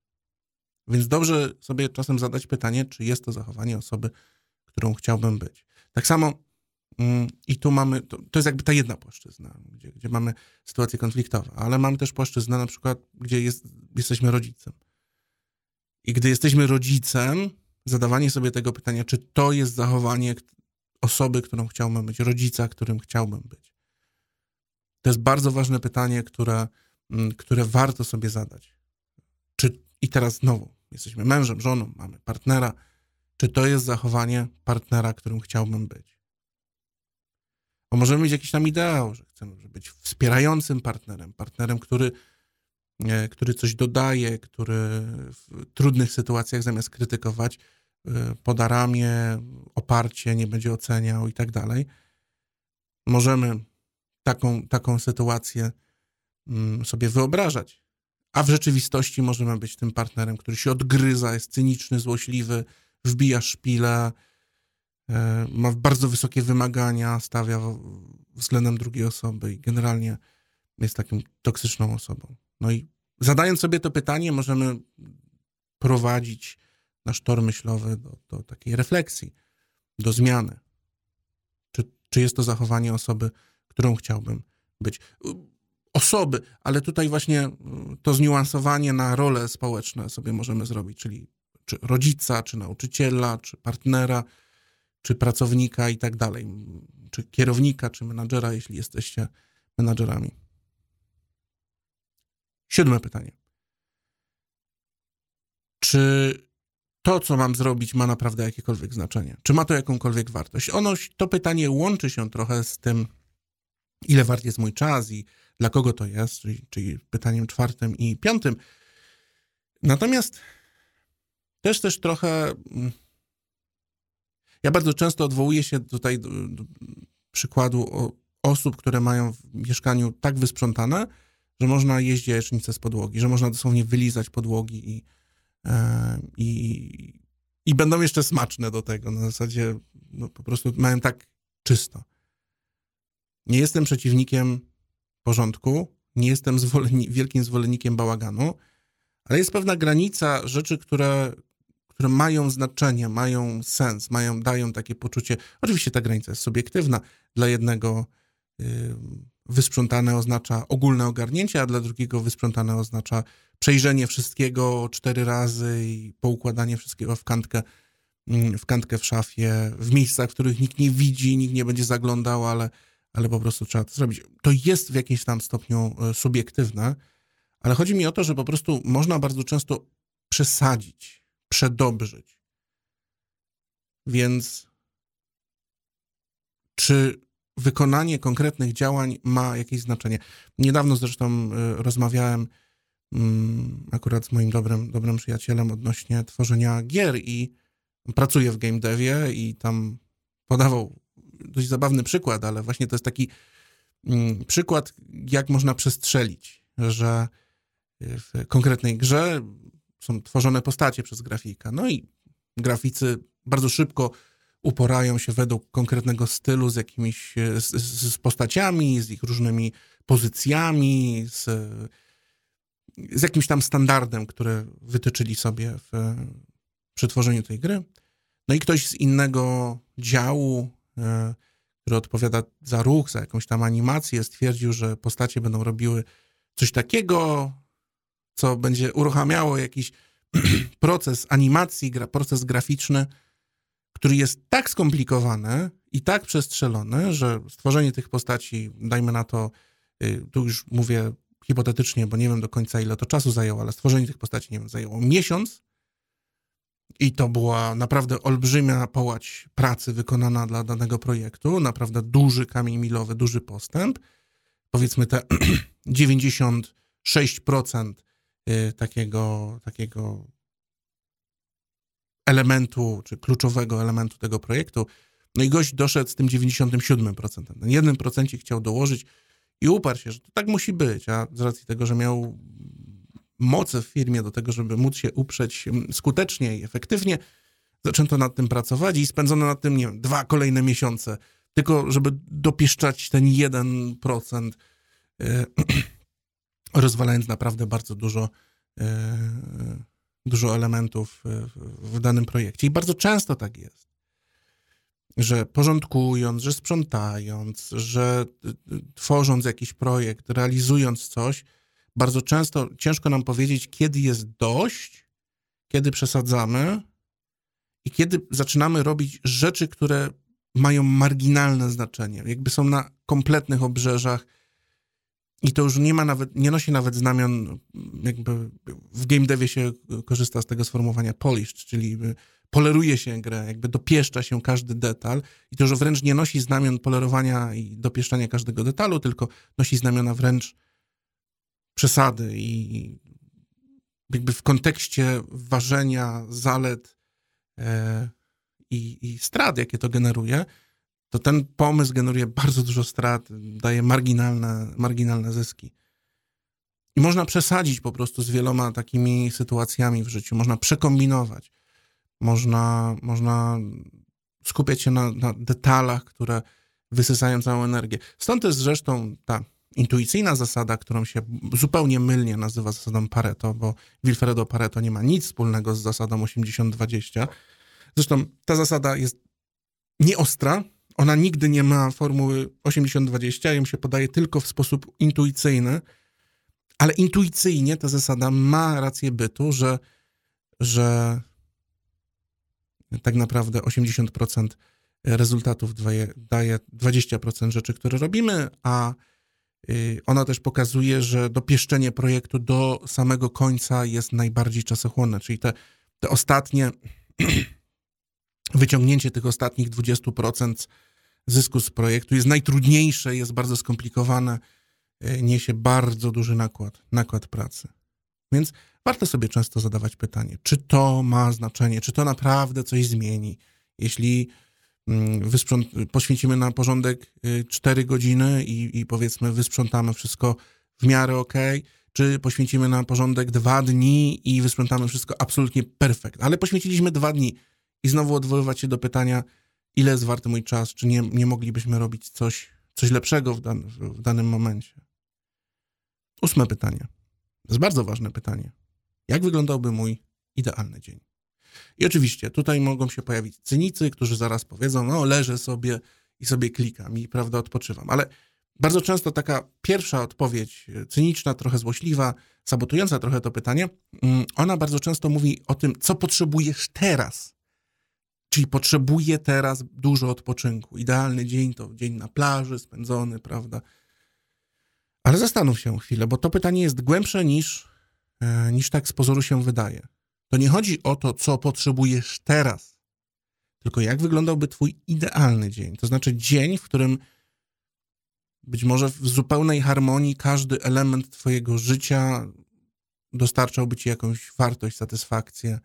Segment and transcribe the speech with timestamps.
[0.89, 4.11] Więc dobrze sobie czasem zadać pytanie, czy jest to zachowanie osoby,
[4.65, 5.65] którą chciałbym być.
[5.93, 6.33] Tak samo
[6.99, 10.99] mm, i tu mamy, to, to, jest jakby ta jedna płaszczyzna, gdzie, gdzie mamy sytuacje
[10.99, 13.65] konfliktowe, ale mamy też płaszczyznę na przykład, gdzie jest,
[13.97, 14.73] jesteśmy rodzicem.
[16.05, 17.51] I gdy jesteśmy rodzicem,
[17.85, 20.35] zadawanie sobie tego pytania, czy to jest zachowanie
[21.01, 23.75] osoby, którą chciałbym być, rodzica, którym chciałbym być.
[25.03, 26.69] To jest bardzo ważne pytanie, które,
[27.11, 28.77] mm, które warto sobie zadać.
[29.57, 32.73] Czy i teraz znowu jesteśmy mężem, żoną, mamy partnera.
[33.37, 36.19] Czy to jest zachowanie partnera, którym chciałbym być?
[37.91, 42.13] Bo możemy mieć jakiś tam ideał, że chcemy być wspierającym partnerem, partnerem, który,
[43.01, 44.75] e, który coś dodaje, który
[45.33, 47.59] w trudnych sytuacjach zamiast krytykować,
[48.43, 49.13] poda ramię,
[49.75, 51.87] oparcie, nie będzie oceniał i tak dalej.
[53.07, 53.65] Możemy
[54.23, 55.71] taką, taką sytuację
[56.47, 57.87] mm, sobie wyobrażać
[58.37, 62.65] a w rzeczywistości możemy być tym partnerem, który się odgryza, jest cyniczny, złośliwy,
[63.05, 64.13] wbija szpilę,
[65.11, 67.61] e, ma bardzo wysokie wymagania, stawia
[68.35, 70.17] względem drugiej osoby i generalnie
[70.79, 72.37] jest taką toksyczną osobą.
[72.61, 72.89] No i
[73.21, 74.79] zadając sobie to pytanie, możemy
[75.79, 76.59] prowadzić
[77.07, 79.35] nasz tor myślowy do, do takiej refleksji,
[79.99, 80.59] do zmiany.
[81.73, 83.31] Czy, czy jest to zachowanie osoby,
[83.69, 84.43] którą chciałbym
[84.81, 85.01] być?
[85.97, 91.27] osoby, ale tutaj właśnie mm, to zniuansowanie na role społeczne sobie możemy zrobić, czyli
[91.65, 94.25] czy rodzica, czy nauczyciela, czy partnera,
[95.03, 96.47] czy pracownika i tak dalej,
[97.11, 99.29] czy kierownika, czy menadżera, jeśli jesteście
[99.79, 100.31] menadżerami.
[102.69, 103.33] Siódme pytanie.
[105.79, 106.35] Czy
[107.07, 109.37] to, co mam zrobić, ma naprawdę jakiekolwiek znaczenie?
[109.43, 110.71] Czy ma to jakąkolwiek wartość?
[110.71, 113.07] Ono, to pytanie łączy się trochę z tym,
[114.09, 115.25] ile wart jest mój czas i
[115.61, 118.57] dla kogo to jest, czyli, czyli pytaniem czwartym i piątym.
[119.83, 120.41] Natomiast
[121.61, 122.55] też też trochę.
[122.71, 122.93] Mm,
[124.63, 126.65] ja bardzo często odwołuję się tutaj do, do
[127.31, 131.07] przykładu osób, które mają w mieszkaniu tak wysprzątane,
[131.61, 135.16] że można jeść jajecznicę z podłogi, że można dosłownie wylizać podłogi i,
[136.37, 137.21] i,
[137.67, 139.11] i będą jeszcze smaczne do tego.
[139.11, 139.79] Na zasadzie
[140.11, 141.27] no, po prostu mają tak
[141.63, 142.05] czysto.
[143.47, 144.61] Nie jestem przeciwnikiem
[145.23, 146.59] porządku, nie jestem
[147.09, 148.55] wielkim zwolennikiem bałaganu,
[149.25, 151.33] ale jest pewna granica rzeczy, które,
[151.89, 155.37] które mają znaczenie, mają sens, mają, dają takie poczucie.
[155.63, 157.01] Oczywiście ta granica jest subiektywna.
[157.35, 158.07] Dla jednego
[158.59, 158.97] yy,
[159.49, 163.25] wysprzątane oznacza ogólne ogarnięcie, a dla drugiego wysprzątane oznacza
[163.59, 167.63] przejrzenie wszystkiego cztery razy i poukładanie wszystkiego w kantkę,
[168.59, 172.47] w kantkę w szafie, w miejscach, w których nikt nie widzi, nikt nie będzie zaglądał,
[172.47, 172.71] ale
[173.17, 174.23] ale po prostu trzeba to zrobić.
[174.43, 176.95] To jest w jakimś tam stopniu e, subiektywne,
[177.61, 179.87] ale chodzi mi o to, że po prostu można bardzo często
[180.29, 182.39] przesadzić, przedobrzyć.
[184.07, 184.67] Więc
[186.75, 187.26] czy
[187.57, 190.19] wykonanie konkretnych działań ma jakieś znaczenie?
[190.59, 192.49] Niedawno zresztą e, rozmawiałem
[193.13, 197.53] mm, akurat z moim dobrym, dobrym przyjacielem odnośnie tworzenia gier i
[198.15, 199.99] pracuję w game devie i tam
[200.47, 201.01] podawał
[201.41, 203.29] dość zabawny przykład, ale właśnie to jest taki
[204.07, 204.93] mm, przykład,
[205.31, 207.29] jak można przestrzelić, że
[208.01, 209.41] w konkretnej grze
[210.01, 211.73] są tworzone postacie przez grafika.
[211.73, 212.09] No i
[212.57, 213.17] graficy
[213.47, 214.11] bardzo szybko
[214.67, 217.71] uporają się według konkretnego stylu z jakimiś z,
[218.15, 219.73] z postaciami, z ich różnymi
[220.07, 221.45] pozycjami, z,
[223.13, 226.15] z jakimś tam standardem, który wytyczyli sobie w,
[226.95, 227.83] przy tworzeniu tej gry.
[228.49, 231.35] No i ktoś z innego działu, e,
[231.81, 236.05] który odpowiada za ruch, za jakąś tam animację, stwierdził, że postacie będą robiły
[236.57, 237.53] coś takiego,
[238.35, 239.93] co będzie uruchamiało jakiś
[240.81, 243.07] proces animacji, proces graficzny,
[243.97, 249.51] który jest tak skomplikowany i tak przestrzelony, że stworzenie tych postaci, dajmy na to,
[250.03, 251.13] y, tu już mówię
[251.47, 254.59] hipotetycznie, bo nie wiem do końca ile to czasu zajęło, ale stworzenie tych postaci, nie
[254.59, 255.63] wiem, zajęło miesiąc
[257.01, 263.15] i to była naprawdę olbrzymia połać pracy wykonana dla danego projektu, naprawdę duży kamień milowy,
[263.15, 263.99] duży postęp.
[264.71, 265.23] Powiedzmy te
[267.07, 267.95] 96%
[268.49, 270.27] y, takiego, takiego
[272.27, 274.87] elementu, czy kluczowego elementu tego projektu.
[275.35, 277.45] No i gość doszedł z tym 97%.
[277.61, 279.07] Ten 1% chciał dołożyć
[279.61, 282.39] i uparł się, że to tak musi być, a z racji tego, że miał
[283.39, 287.19] moce w firmie do tego, żeby móc się uprzeć mm, skutecznie i efektywnie,
[287.85, 291.19] zaczęto nad tym pracować i spędzono nad tym, nie wiem, dwa kolejne miesiące,
[291.55, 294.51] tylko żeby dopieszczać ten 1%,
[295.21, 295.47] e,
[296.75, 298.29] rozwalając naprawdę bardzo dużo
[298.81, 299.17] e,
[300.27, 301.23] dużo elementów
[301.83, 302.67] w danym projekcie.
[302.67, 303.89] I bardzo często tak jest,
[305.17, 311.45] że porządkując, że sprzątając, że y, y, tworząc jakiś projekt, realizując coś,
[311.97, 315.07] bardzo często ciężko nam powiedzieć, kiedy jest dość,
[315.69, 316.83] kiedy przesadzamy
[317.85, 320.11] i kiedy zaczynamy robić rzeczy, które
[320.55, 324.27] mają marginalne znaczenie, jakby są na kompletnych obrzeżach
[325.43, 327.59] i to już nie ma nawet, nie nosi nawet znamion,
[328.03, 328.51] jakby
[328.93, 329.73] w game devie się
[330.05, 331.99] korzysta z tego sformułowania polished, czyli
[332.51, 335.23] poleruje się grę, jakby dopieszcza się każdy detal.
[335.53, 340.15] I to już wręcz nie nosi znamion polerowania i dopieszczania każdego detalu, tylko nosi znamiona
[340.15, 340.57] wręcz
[341.75, 342.99] przesady i
[344.13, 346.97] jakby w kontekście ważenia zalet
[347.59, 348.09] e,
[348.71, 350.45] i, i strat, jakie to generuje,
[351.11, 355.73] to ten pomysł generuje bardzo dużo strat, daje marginalne, marginalne zyski.
[356.97, 361.53] I można przesadzić po prostu z wieloma takimi sytuacjami w życiu, można przekombinować,
[362.21, 363.59] można, można
[364.45, 366.43] skupiać się na, na detalach, które
[366.93, 367.99] wysysają całą energię.
[368.19, 369.41] Stąd jest zresztą ta
[369.77, 371.21] intuicyjna zasada, którą się
[371.53, 377.29] zupełnie mylnie nazywa zasadą Pareto, bo Wilfredo Pareto nie ma nic wspólnego z zasadą 80-20.
[377.97, 379.17] Zresztą ta zasada jest
[380.01, 380.65] nieostra,
[380.97, 385.81] ona nigdy nie ma formuły 80-20, ją się podaje tylko w sposób intuicyjny,
[386.79, 389.79] ale intuicyjnie ta zasada ma rację bytu, że,
[390.61, 391.21] że
[393.03, 394.49] tak naprawdę 80%
[395.05, 398.95] rezultatów daje, daje 20% rzeczy, które robimy, a
[399.71, 405.53] y, ona też pokazuje, że dopieszczenie projektu do samego końca jest najbardziej czasochłonne, czyli te,
[406.01, 406.71] te ostatnie,
[408.55, 410.69] wyciągnięcie tych ostatnich 20%
[411.27, 414.39] zysku z projektu jest najtrudniejsze, jest bardzo skomplikowane,
[415.01, 417.69] e, niesie bardzo duży nakład, nakład pracy.
[418.33, 418.53] Więc
[418.85, 423.39] warto sobie często zadawać pytanie, czy to ma znaczenie, czy to naprawdę coś zmieni.
[423.79, 424.29] Jeśli
[424.89, 425.31] mm,
[425.93, 427.13] poświęcimy na porządek
[427.49, 430.37] 4 y, godziny i, i powiedzmy wysprzątamy wszystko
[430.79, 431.35] w miarę ok,
[431.93, 436.23] czy poświęcimy na porządek dwa dni i wysprzątamy wszystko absolutnie perfekt.
[436.23, 437.35] Ale poświęciliśmy dwa dni
[437.83, 439.23] i znowu odwoływać się do pytania,
[439.77, 443.63] ile jest warty mój czas, czy nie, nie moglibyśmy robić coś, coś lepszego w, dan,
[443.69, 444.81] w danym momencie.
[446.23, 446.87] Ósme pytanie.
[447.47, 448.53] To jest bardzo ważne pytanie.
[449.09, 450.03] Jak wyglądałby mój
[450.37, 451.01] idealny dzień?
[451.79, 455.81] I oczywiście tutaj mogą się pojawić cynicy, którzy zaraz powiedzą, no leżę sobie
[456.21, 457.91] i sobie klikam i prawda odpoczywam.
[457.91, 458.07] Ale
[458.61, 462.15] bardzo często taka pierwsza odpowiedź, cyniczna, trochę złośliwa,
[462.45, 463.69] sabotująca trochę to pytanie,
[464.03, 467.36] mm, ona bardzo często mówi o tym, co potrzebujesz teraz.
[468.37, 470.79] Czyli potrzebuje teraz dużo odpoczynku.
[470.79, 473.61] Idealny dzień to dzień na plaży spędzony, prawda?
[475.03, 477.69] Ale zastanów się chwilę, bo to pytanie jest głębsze niż,
[478.21, 479.87] e, niż tak z pozoru się wydaje.
[480.29, 482.77] To nie chodzi o to, co potrzebujesz teraz,
[483.63, 485.77] tylko jak wyglądałby Twój idealny dzień.
[485.77, 486.99] To znaczy dzień, w którym
[488.43, 492.27] być może w zupełnej harmonii każdy element Twojego życia
[493.13, 495.61] dostarczałby Ci jakąś wartość, satysfakcję,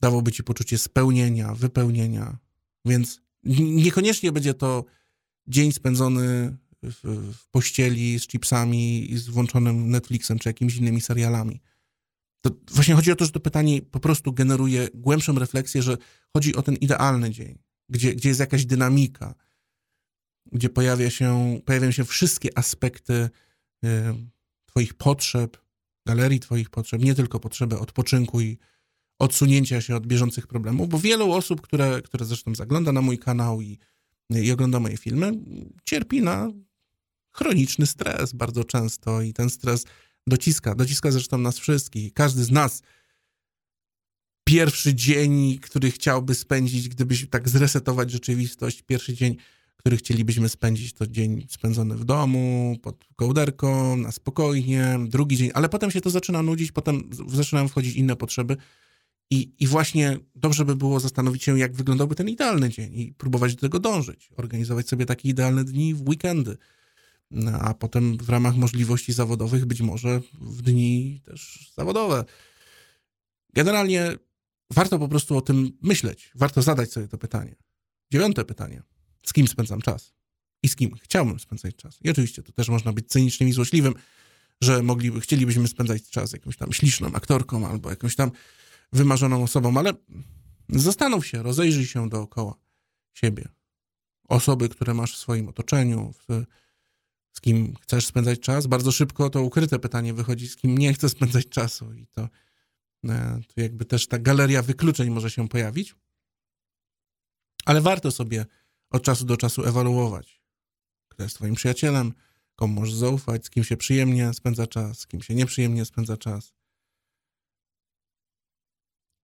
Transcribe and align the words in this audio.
dawałoby 0.00 0.32
ci 0.32 0.44
poczucie 0.44 0.78
spełnienia, 0.78 1.54
wypełnienia. 1.54 2.38
Więc 2.84 3.20
niekoniecznie 3.58 4.32
będzie 4.32 4.54
to 4.54 4.84
dzień 5.46 5.72
spędzony 5.72 6.56
w, 6.82 7.32
w 7.34 7.48
pościeli 7.50 8.20
z 8.20 8.26
chipsami 8.26 9.12
i 9.12 9.18
z 9.18 9.28
włączonym 9.28 9.90
Netflixem 9.90 10.38
czy 10.38 10.48
jakimiś 10.48 10.76
innymi 10.76 11.00
serialami. 11.00 11.60
To 12.40 12.50
właśnie 12.70 12.94
chodzi 12.94 13.12
o 13.12 13.16
to, 13.16 13.24
że 13.24 13.30
to 13.30 13.40
pytanie 13.40 13.82
po 13.82 14.00
prostu 14.00 14.32
generuje 14.32 14.88
głębszą 14.94 15.38
refleksję, 15.38 15.82
że 15.82 15.96
chodzi 16.32 16.56
o 16.56 16.62
ten 16.62 16.74
idealny 16.74 17.30
dzień, 17.30 17.58
gdzie, 17.88 18.14
gdzie 18.14 18.28
jest 18.28 18.40
jakaś 18.40 18.66
dynamika, 18.66 19.34
gdzie 20.52 20.68
pojawia 20.68 21.10
się, 21.10 21.60
pojawiają 21.64 21.92
się 21.92 22.04
wszystkie 22.04 22.58
aspekty 22.58 23.30
y, 23.84 23.88
Twoich 24.66 24.94
potrzeb, 24.94 25.56
galerii 26.06 26.40
Twoich 26.40 26.70
potrzeb, 26.70 27.02
nie 27.02 27.14
tylko 27.14 27.40
potrzeby 27.40 27.78
odpoczynku 27.78 28.40
i 28.40 28.58
odsunięcia 29.18 29.80
się 29.80 29.96
od 29.96 30.06
bieżących 30.06 30.46
problemów, 30.46 30.88
bo 30.88 30.98
wielu 30.98 31.32
osób, 31.32 31.60
które, 31.60 32.02
które 32.02 32.24
zresztą 32.24 32.54
zagląda 32.54 32.92
na 32.92 33.00
mój 33.00 33.18
kanał 33.18 33.60
i, 33.60 33.78
i 34.30 34.52
ogląda 34.52 34.80
moje 34.80 34.96
filmy, 34.96 35.32
cierpi 35.84 36.22
na 36.22 36.52
chroniczny 37.32 37.86
stres 37.86 38.32
bardzo 38.32 38.64
często 38.64 39.22
i 39.22 39.32
ten 39.32 39.50
stres 39.50 39.84
dociska, 40.26 40.74
dociska 40.74 41.10
zresztą 41.10 41.38
nas 41.38 41.58
wszystkich. 41.58 42.12
Każdy 42.12 42.44
z 42.44 42.50
nas 42.50 42.82
pierwszy 44.44 44.94
dzień, 44.94 45.58
który 45.58 45.90
chciałby 45.90 46.34
spędzić, 46.34 46.88
gdybyś 46.88 47.26
tak 47.30 47.48
zresetować 47.48 48.10
rzeczywistość, 48.10 48.82
pierwszy 48.82 49.14
dzień, 49.14 49.36
który 49.76 49.96
chcielibyśmy 49.96 50.48
spędzić, 50.48 50.92
to 50.92 51.06
dzień 51.06 51.46
spędzony 51.50 51.96
w 51.96 52.04
domu, 52.04 52.76
pod 52.82 53.04
kołderką, 53.16 53.96
na 53.96 54.12
spokojnie, 54.12 54.98
drugi 55.06 55.36
dzień, 55.36 55.50
ale 55.54 55.68
potem 55.68 55.90
się 55.90 56.00
to 56.00 56.10
zaczyna 56.10 56.42
nudzić, 56.42 56.72
potem 56.72 57.10
zaczynają 57.28 57.68
wchodzić 57.68 57.96
inne 57.96 58.16
potrzeby 58.16 58.56
i, 59.30 59.52
i 59.58 59.66
właśnie 59.66 60.18
dobrze 60.34 60.64
by 60.64 60.76
było 60.76 61.00
zastanowić 61.00 61.44
się, 61.44 61.58
jak 61.58 61.74
wyglądałby 61.74 62.14
ten 62.14 62.28
idealny 62.28 62.70
dzień 62.70 62.94
i 62.94 63.14
próbować 63.14 63.54
do 63.54 63.60
tego 63.60 63.78
dążyć, 63.78 64.30
organizować 64.36 64.88
sobie 64.88 65.06
takie 65.06 65.28
idealne 65.28 65.64
dni 65.64 65.94
w 65.94 66.08
weekendy, 66.08 66.56
no, 67.30 67.50
a 67.50 67.74
potem 67.74 68.18
w 68.18 68.28
ramach 68.28 68.56
możliwości 68.56 69.12
zawodowych 69.12 69.64
być 69.64 69.80
może 69.80 70.20
w 70.40 70.62
dni 70.62 71.20
też 71.24 71.72
zawodowe. 71.74 72.24
Generalnie 73.54 74.16
warto 74.70 74.98
po 74.98 75.08
prostu 75.08 75.36
o 75.36 75.40
tym 75.40 75.78
myśleć, 75.82 76.30
warto 76.34 76.62
zadać 76.62 76.92
sobie 76.92 77.08
to 77.08 77.18
pytanie. 77.18 77.56
Dziewiąte 78.12 78.44
pytanie. 78.44 78.82
Z 79.26 79.32
kim 79.32 79.48
spędzam 79.48 79.80
czas? 79.80 80.12
I 80.62 80.68
z 80.68 80.76
kim 80.76 80.94
chciałbym 81.02 81.40
spędzać 81.40 81.76
czas? 81.76 81.98
I 82.02 82.10
oczywiście 82.10 82.42
to 82.42 82.52
też 82.52 82.68
można 82.68 82.92
być 82.92 83.08
cynicznym 83.08 83.48
i 83.48 83.52
złośliwym, 83.52 83.94
że 84.60 84.82
mogliby, 84.82 85.20
chcielibyśmy 85.20 85.68
spędzać 85.68 86.10
czas 86.10 86.32
jakąś 86.32 86.56
tam 86.56 86.72
śliczną 86.72 87.12
aktorką 87.12 87.68
albo 87.68 87.90
jakąś 87.90 88.16
tam 88.16 88.30
wymarzoną 88.92 89.42
osobą, 89.42 89.78
ale 89.78 89.92
zastanów 90.68 91.26
się, 91.26 91.42
rozejrzyj 91.42 91.86
się 91.86 92.08
dookoła 92.08 92.54
siebie. 93.12 93.48
Osoby, 94.28 94.68
które 94.68 94.94
masz 94.94 95.14
w 95.14 95.18
swoim 95.18 95.48
otoczeniu, 95.48 96.12
w, 96.12 96.44
z 97.32 97.40
kim 97.40 97.74
chcesz 97.82 98.06
spędzać 98.06 98.40
czas. 98.40 98.66
Bardzo 98.66 98.92
szybko 98.92 99.30
to 99.30 99.42
ukryte 99.42 99.78
pytanie 99.78 100.14
wychodzi, 100.14 100.48
z 100.48 100.56
kim 100.56 100.78
nie 100.78 100.94
chcesz 100.94 101.12
spędzać 101.12 101.48
czasu 101.48 101.92
i 101.92 102.06
to, 102.06 102.28
e, 103.04 103.40
to 103.54 103.60
jakby 103.60 103.84
też 103.84 104.08
ta 104.08 104.18
galeria 104.18 104.62
wykluczeń 104.62 105.10
może 105.10 105.30
się 105.30 105.48
pojawić. 105.48 105.94
Ale 107.64 107.80
warto 107.80 108.10
sobie 108.10 108.46
od 108.90 109.02
czasu 109.02 109.24
do 109.24 109.36
czasu 109.36 109.64
ewaluować, 109.64 110.42
kto 111.08 111.22
jest 111.22 111.36
twoim 111.36 111.54
przyjacielem, 111.54 112.12
komu 112.56 112.74
możesz 112.74 112.94
zaufać, 112.94 113.46
z 113.46 113.50
kim 113.50 113.64
się 113.64 113.76
przyjemnie 113.76 114.34
spędza 114.34 114.66
czas, 114.66 114.98
z 114.98 115.06
kim 115.06 115.22
się 115.22 115.34
nieprzyjemnie 115.34 115.84
spędza 115.84 116.16
czas. 116.16 116.54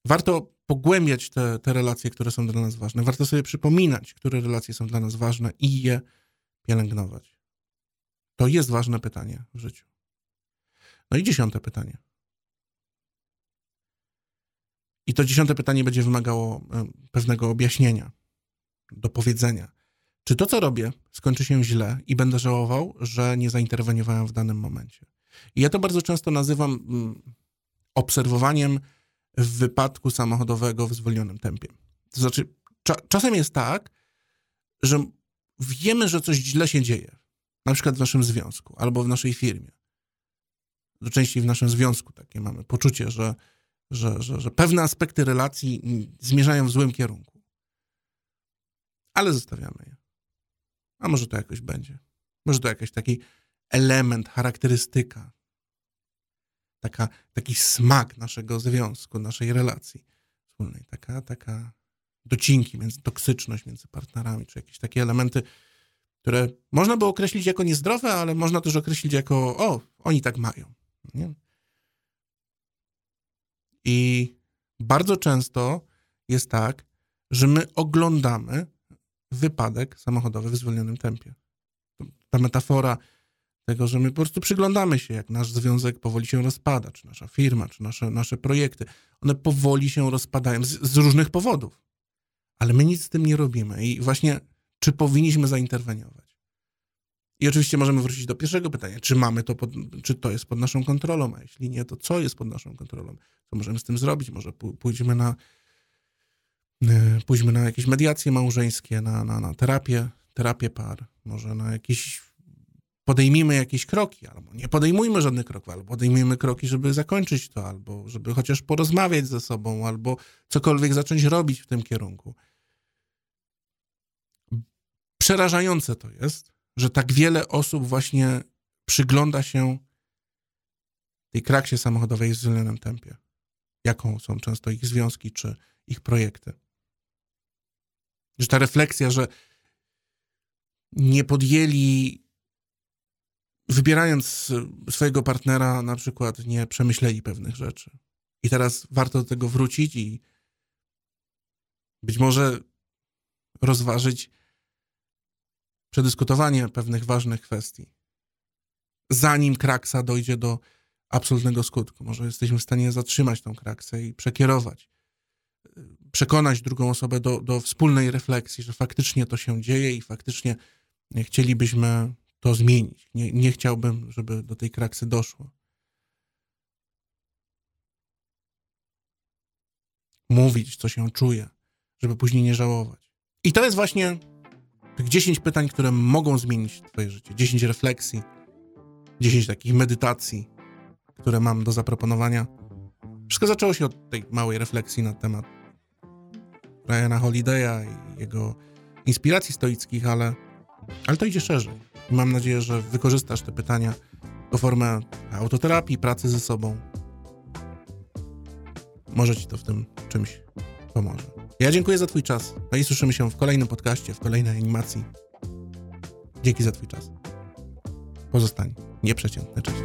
Warto 0.04 0.52
pogłębiać 0.66 1.30
te, 1.30 1.58
te 1.58 1.72
relacje, 1.72 2.10
które 2.10 2.30
są 2.30 2.46
dla 2.46 2.60
nas 2.60 2.74
ważne. 2.74 3.02
Warto 3.02 3.26
sobie 3.26 3.42
przypominać, 3.42 4.14
które 4.14 4.40
relacje 4.40 4.74
są 4.74 4.86
dla 4.86 5.00
nas 5.00 5.14
ważne 5.14 5.50
i 5.58 5.82
je 5.82 6.00
pielęgnować. 6.62 7.36
To 8.36 8.46
jest 8.46 8.70
ważne 8.70 9.00
pytanie 9.00 9.44
w 9.54 9.58
życiu. 9.58 9.86
No 11.10 11.18
i 11.18 11.22
dziesiąte 11.22 11.60
pytanie. 11.60 11.98
I 15.06 15.14
to 15.14 15.24
dziesiąte 15.24 15.54
pytanie 15.54 15.84
będzie 15.84 16.02
wymagało 16.02 16.68
pewnego 17.10 17.50
objaśnienia, 17.50 18.12
dopowiedzenia. 18.92 19.72
Czy 20.24 20.36
to, 20.36 20.46
co 20.46 20.60
robię, 20.60 20.92
skończy 21.12 21.44
się 21.44 21.64
źle 21.64 21.98
i 22.06 22.16
będę 22.16 22.38
żałował, 22.38 22.94
że 23.00 23.36
nie 23.36 23.50
zainterweniowałem 23.50 24.26
w 24.26 24.32
danym 24.32 24.56
momencie? 24.56 25.06
I 25.54 25.60
ja 25.60 25.68
to 25.68 25.78
bardzo 25.78 26.02
często 26.02 26.30
nazywam 26.30 26.72
mm, 26.72 27.22
obserwowaniem 27.94 28.80
w 29.38 29.58
wypadku 29.58 30.10
samochodowego 30.10 30.88
w 30.88 30.94
zwolnionym 30.94 31.38
tempie. 31.38 31.68
To 32.10 32.20
znaczy, 32.20 32.54
cza 32.82 32.94
czasem 33.08 33.34
jest 33.34 33.54
tak, 33.54 33.90
że 34.82 35.06
wiemy, 35.58 36.08
że 36.08 36.20
coś 36.20 36.36
źle 36.36 36.68
się 36.68 36.82
dzieje, 36.82 37.16
na 37.66 37.74
przykład 37.74 37.96
w 37.96 37.98
naszym 37.98 38.24
związku 38.24 38.74
albo 38.78 39.04
w 39.04 39.08
naszej 39.08 39.34
firmie. 39.34 39.70
Do 41.00 41.10
części 41.10 41.40
w 41.40 41.44
naszym 41.44 41.68
związku 41.68 42.12
takie 42.12 42.40
mamy 42.40 42.64
poczucie, 42.64 43.10
że, 43.10 43.34
że, 43.90 44.22
że, 44.22 44.40
że 44.40 44.50
pewne 44.50 44.82
aspekty 44.82 45.24
relacji 45.24 45.80
zmierzają 46.20 46.66
w 46.66 46.70
złym 46.70 46.92
kierunku. 46.92 47.42
Ale 49.14 49.32
zostawiamy 49.32 49.84
je. 49.86 49.96
A 50.98 51.08
może 51.08 51.26
to 51.26 51.36
jakoś 51.36 51.60
będzie. 51.60 51.98
Może 52.46 52.60
to 52.60 52.68
jakiś 52.68 52.90
taki 52.90 53.20
element, 53.70 54.28
charakterystyka 54.28 55.32
taka, 56.82 57.08
taki 57.32 57.54
smak 57.54 58.16
naszego 58.16 58.60
związku, 58.60 59.18
naszej 59.18 59.52
relacji 59.52 60.04
wspólnej, 60.50 60.84
taka, 60.90 61.22
taka 61.22 61.72
docinki, 62.24 62.78
między, 62.78 63.02
toksyczność 63.02 63.66
między 63.66 63.88
partnerami, 63.88 64.46
czy 64.46 64.58
jakieś 64.58 64.78
takie 64.78 65.02
elementy, 65.02 65.42
które 66.22 66.48
można 66.72 66.96
by 66.96 67.06
określić 67.06 67.46
jako 67.46 67.62
niezdrowe, 67.62 68.14
ale 68.14 68.34
można 68.34 68.60
też 68.60 68.76
określić 68.76 69.12
jako, 69.12 69.56
o, 69.56 69.80
oni 69.98 70.20
tak 70.20 70.36
mają. 70.38 70.74
Nie? 71.14 71.32
I 73.84 74.28
bardzo 74.80 75.16
często 75.16 75.86
jest 76.28 76.50
tak, 76.50 76.84
że 77.30 77.46
my 77.46 77.74
oglądamy 77.74 78.66
wypadek 79.30 80.00
samochodowy 80.00 80.50
w 80.50 80.56
zwolnionym 80.56 80.96
tempie. 80.96 81.34
Ta 82.30 82.38
metafora 82.38 82.98
tego, 83.64 83.86
że 83.86 83.98
my 83.98 84.10
po 84.10 84.14
prostu 84.14 84.40
przyglądamy 84.40 84.98
się, 84.98 85.14
jak 85.14 85.30
nasz 85.30 85.52
związek 85.52 86.00
powoli 86.00 86.26
się 86.26 86.42
rozpada, 86.42 86.90
czy 86.90 87.06
nasza 87.06 87.28
firma, 87.28 87.68
czy 87.68 87.82
nasze, 87.82 88.10
nasze 88.10 88.36
projekty. 88.36 88.84
One 89.20 89.34
powoli 89.34 89.90
się 89.90 90.10
rozpadają 90.10 90.64
z, 90.64 90.68
z 90.68 90.96
różnych 90.96 91.30
powodów, 91.30 91.80
ale 92.58 92.72
my 92.72 92.84
nic 92.84 93.04
z 93.04 93.08
tym 93.08 93.26
nie 93.26 93.36
robimy. 93.36 93.86
I 93.86 94.00
właśnie, 94.00 94.40
czy 94.78 94.92
powinniśmy 94.92 95.48
zainterweniować? 95.48 96.22
I 97.40 97.48
oczywiście 97.48 97.76
możemy 97.76 98.02
wrócić 98.02 98.26
do 98.26 98.34
pierwszego 98.34 98.70
pytania, 98.70 99.00
czy 99.00 99.16
mamy 99.16 99.42
to, 99.42 99.54
pod, 99.54 99.70
czy 100.02 100.14
to 100.14 100.30
jest 100.30 100.46
pod 100.46 100.58
naszą 100.58 100.84
kontrolą, 100.84 101.34
a 101.36 101.40
jeśli 101.40 101.70
nie, 101.70 101.84
to 101.84 101.96
co 101.96 102.20
jest 102.20 102.34
pod 102.34 102.48
naszą 102.48 102.76
kontrolą? 102.76 103.16
Co 103.50 103.56
możemy 103.56 103.78
z 103.78 103.84
tym 103.84 103.98
zrobić? 103.98 104.30
Może 104.30 104.52
pójdziemy 104.52 105.14
na, 105.14 105.34
e, 106.82 107.20
pójdźmy 107.26 107.52
na 107.52 107.60
jakieś 107.60 107.86
mediacje 107.86 108.32
małżeńskie, 108.32 109.00
na, 109.00 109.24
na, 109.24 109.40
na 109.40 109.54
terapię, 109.54 110.08
terapię 110.34 110.70
par, 110.70 111.06
może 111.24 111.54
na 111.54 111.72
jakieś 111.72 112.22
podejmijmy 113.04 113.54
jakieś 113.54 113.86
kroki, 113.86 114.26
albo 114.26 114.54
nie 114.54 114.68
podejmujmy 114.68 115.22
żadnych 115.22 115.46
kroków, 115.46 115.68
albo 115.68 115.84
podejmijmy 115.84 116.36
kroki, 116.36 116.68
żeby 116.68 116.92
zakończyć 116.92 117.48
to, 117.48 117.68
albo 117.68 118.08
żeby 118.08 118.34
chociaż 118.34 118.62
porozmawiać 118.62 119.26
ze 119.26 119.40
sobą, 119.40 119.86
albo 119.86 120.16
cokolwiek 120.48 120.94
zacząć 120.94 121.22
robić 121.22 121.60
w 121.60 121.66
tym 121.66 121.82
kierunku. 121.82 122.34
Przerażające 125.20 125.96
to 125.96 126.10
jest, 126.10 126.52
że 126.76 126.90
tak 126.90 127.12
wiele 127.12 127.48
osób 127.48 127.86
właśnie 127.86 128.40
przygląda 128.84 129.42
się 129.42 129.78
tej 131.32 131.42
kraksie 131.42 131.78
samochodowej 131.78 132.30
w 132.32 132.36
zwolnionym 132.36 132.78
tempie. 132.78 133.16
Jaką 133.84 134.18
są 134.18 134.40
często 134.40 134.70
ich 134.70 134.86
związki 134.86 135.32
czy 135.32 135.56
ich 135.86 136.00
projekty. 136.00 136.52
Że 138.38 138.46
ta 138.46 138.58
refleksja, 138.58 139.10
że 139.10 139.26
nie 140.92 141.24
podjęli 141.24 142.22
wybierając 143.72 144.52
swojego 144.90 145.22
partnera, 145.22 145.82
na 145.82 145.96
przykład 145.96 146.38
nie 146.38 146.66
przemyśleli 146.66 147.22
pewnych 147.22 147.56
rzeczy. 147.56 147.90
I 148.42 148.50
teraz 148.50 148.86
warto 148.90 149.18
do 149.18 149.24
tego 149.24 149.48
wrócić 149.48 149.96
i 149.96 150.20
być 152.02 152.18
może 152.18 152.60
rozważyć 153.62 154.30
przedyskutowanie 155.90 156.68
pewnych 156.68 157.04
ważnych 157.04 157.40
kwestii, 157.40 157.90
zanim 159.10 159.56
kraksa 159.56 160.02
dojdzie 160.02 160.36
do 160.36 160.58
absolutnego 161.08 161.62
skutku. 161.62 162.04
Może 162.04 162.24
jesteśmy 162.24 162.58
w 162.58 162.62
stanie 162.62 162.92
zatrzymać 162.92 163.42
tą 163.42 163.54
kraksę 163.54 164.02
i 164.02 164.14
przekierować, 164.14 164.90
przekonać 166.12 166.62
drugą 166.62 166.90
osobę 166.90 167.20
do, 167.20 167.40
do 167.40 167.60
wspólnej 167.60 168.10
refleksji, 168.10 168.64
że 168.64 168.72
faktycznie 168.72 169.26
to 169.26 169.36
się 169.36 169.62
dzieje 169.62 169.96
i 169.96 170.02
faktycznie 170.02 170.56
chcielibyśmy 171.22 172.14
to 172.42 172.54
zmienić. 172.54 173.10
Nie, 173.14 173.32
nie 173.32 173.52
chciałbym, 173.52 174.12
żeby 174.12 174.42
do 174.42 174.56
tej 174.56 174.70
kraksy 174.70 175.06
doszło. 175.06 175.50
Mówić, 180.30 180.76
co 180.76 180.88
się 180.88 181.10
czuje, 181.10 181.48
żeby 181.98 182.16
później 182.16 182.42
nie 182.42 182.54
żałować. 182.54 183.12
I 183.44 183.52
to 183.52 183.64
jest 183.64 183.76
właśnie 183.76 184.18
tych 184.96 185.08
10 185.08 185.40
pytań, 185.40 185.68
które 185.68 185.92
mogą 185.92 186.38
zmienić 186.38 186.82
Twoje 186.92 187.10
życie. 187.10 187.34
10 187.34 187.62
refleksji, 187.62 188.22
10 189.20 189.46
takich 189.46 189.74
medytacji, 189.74 190.48
które 191.20 191.40
mam 191.40 191.64
do 191.64 191.72
zaproponowania. 191.72 192.46
Wszystko 193.28 193.46
zaczęło 193.46 193.74
się 193.74 193.84
od 193.84 194.10
tej 194.10 194.24
małej 194.30 194.58
refleksji 194.58 195.02
na 195.02 195.14
temat 195.14 195.44
Ryana 196.88 197.18
Holiday'a 197.18 197.86
i 197.86 198.20
jego 198.20 198.54
inspiracji 199.06 199.54
stoickich, 199.54 200.06
ale, 200.06 200.34
ale 201.06 201.16
to 201.16 201.26
idzie 201.26 201.40
szerzej. 201.40 201.91
Mam 202.12 202.32
nadzieję, 202.32 202.60
że 202.60 202.82
wykorzystasz 202.82 203.42
te 203.42 203.52
pytania 203.52 203.94
jako 204.44 204.58
formę 204.58 205.00
autoterapii, 205.32 205.98
pracy 205.98 206.28
ze 206.28 206.40
sobą. 206.40 206.76
Może 209.08 209.36
ci 209.36 209.46
to 209.46 209.56
w 209.56 209.62
tym 209.62 209.86
czymś 210.08 210.40
pomoże. 210.94 211.24
Ja 211.60 211.70
dziękuję 211.70 211.98
za 211.98 212.06
Twój 212.06 212.22
czas. 212.22 212.54
No 212.72 212.78
i 212.78 212.84
słyszymy 212.84 213.12
się 213.12 213.30
w 213.30 213.36
kolejnym 213.36 213.68
podcaście, 213.68 214.14
w 214.14 214.20
kolejnej 214.20 214.56
animacji. 214.56 215.04
Dzięki 216.42 216.62
za 216.62 216.72
Twój 216.72 216.88
czas. 216.88 217.10
Pozostań 218.32 218.74
nieprzeciętny. 219.02 219.62
Cześć. 219.62 219.78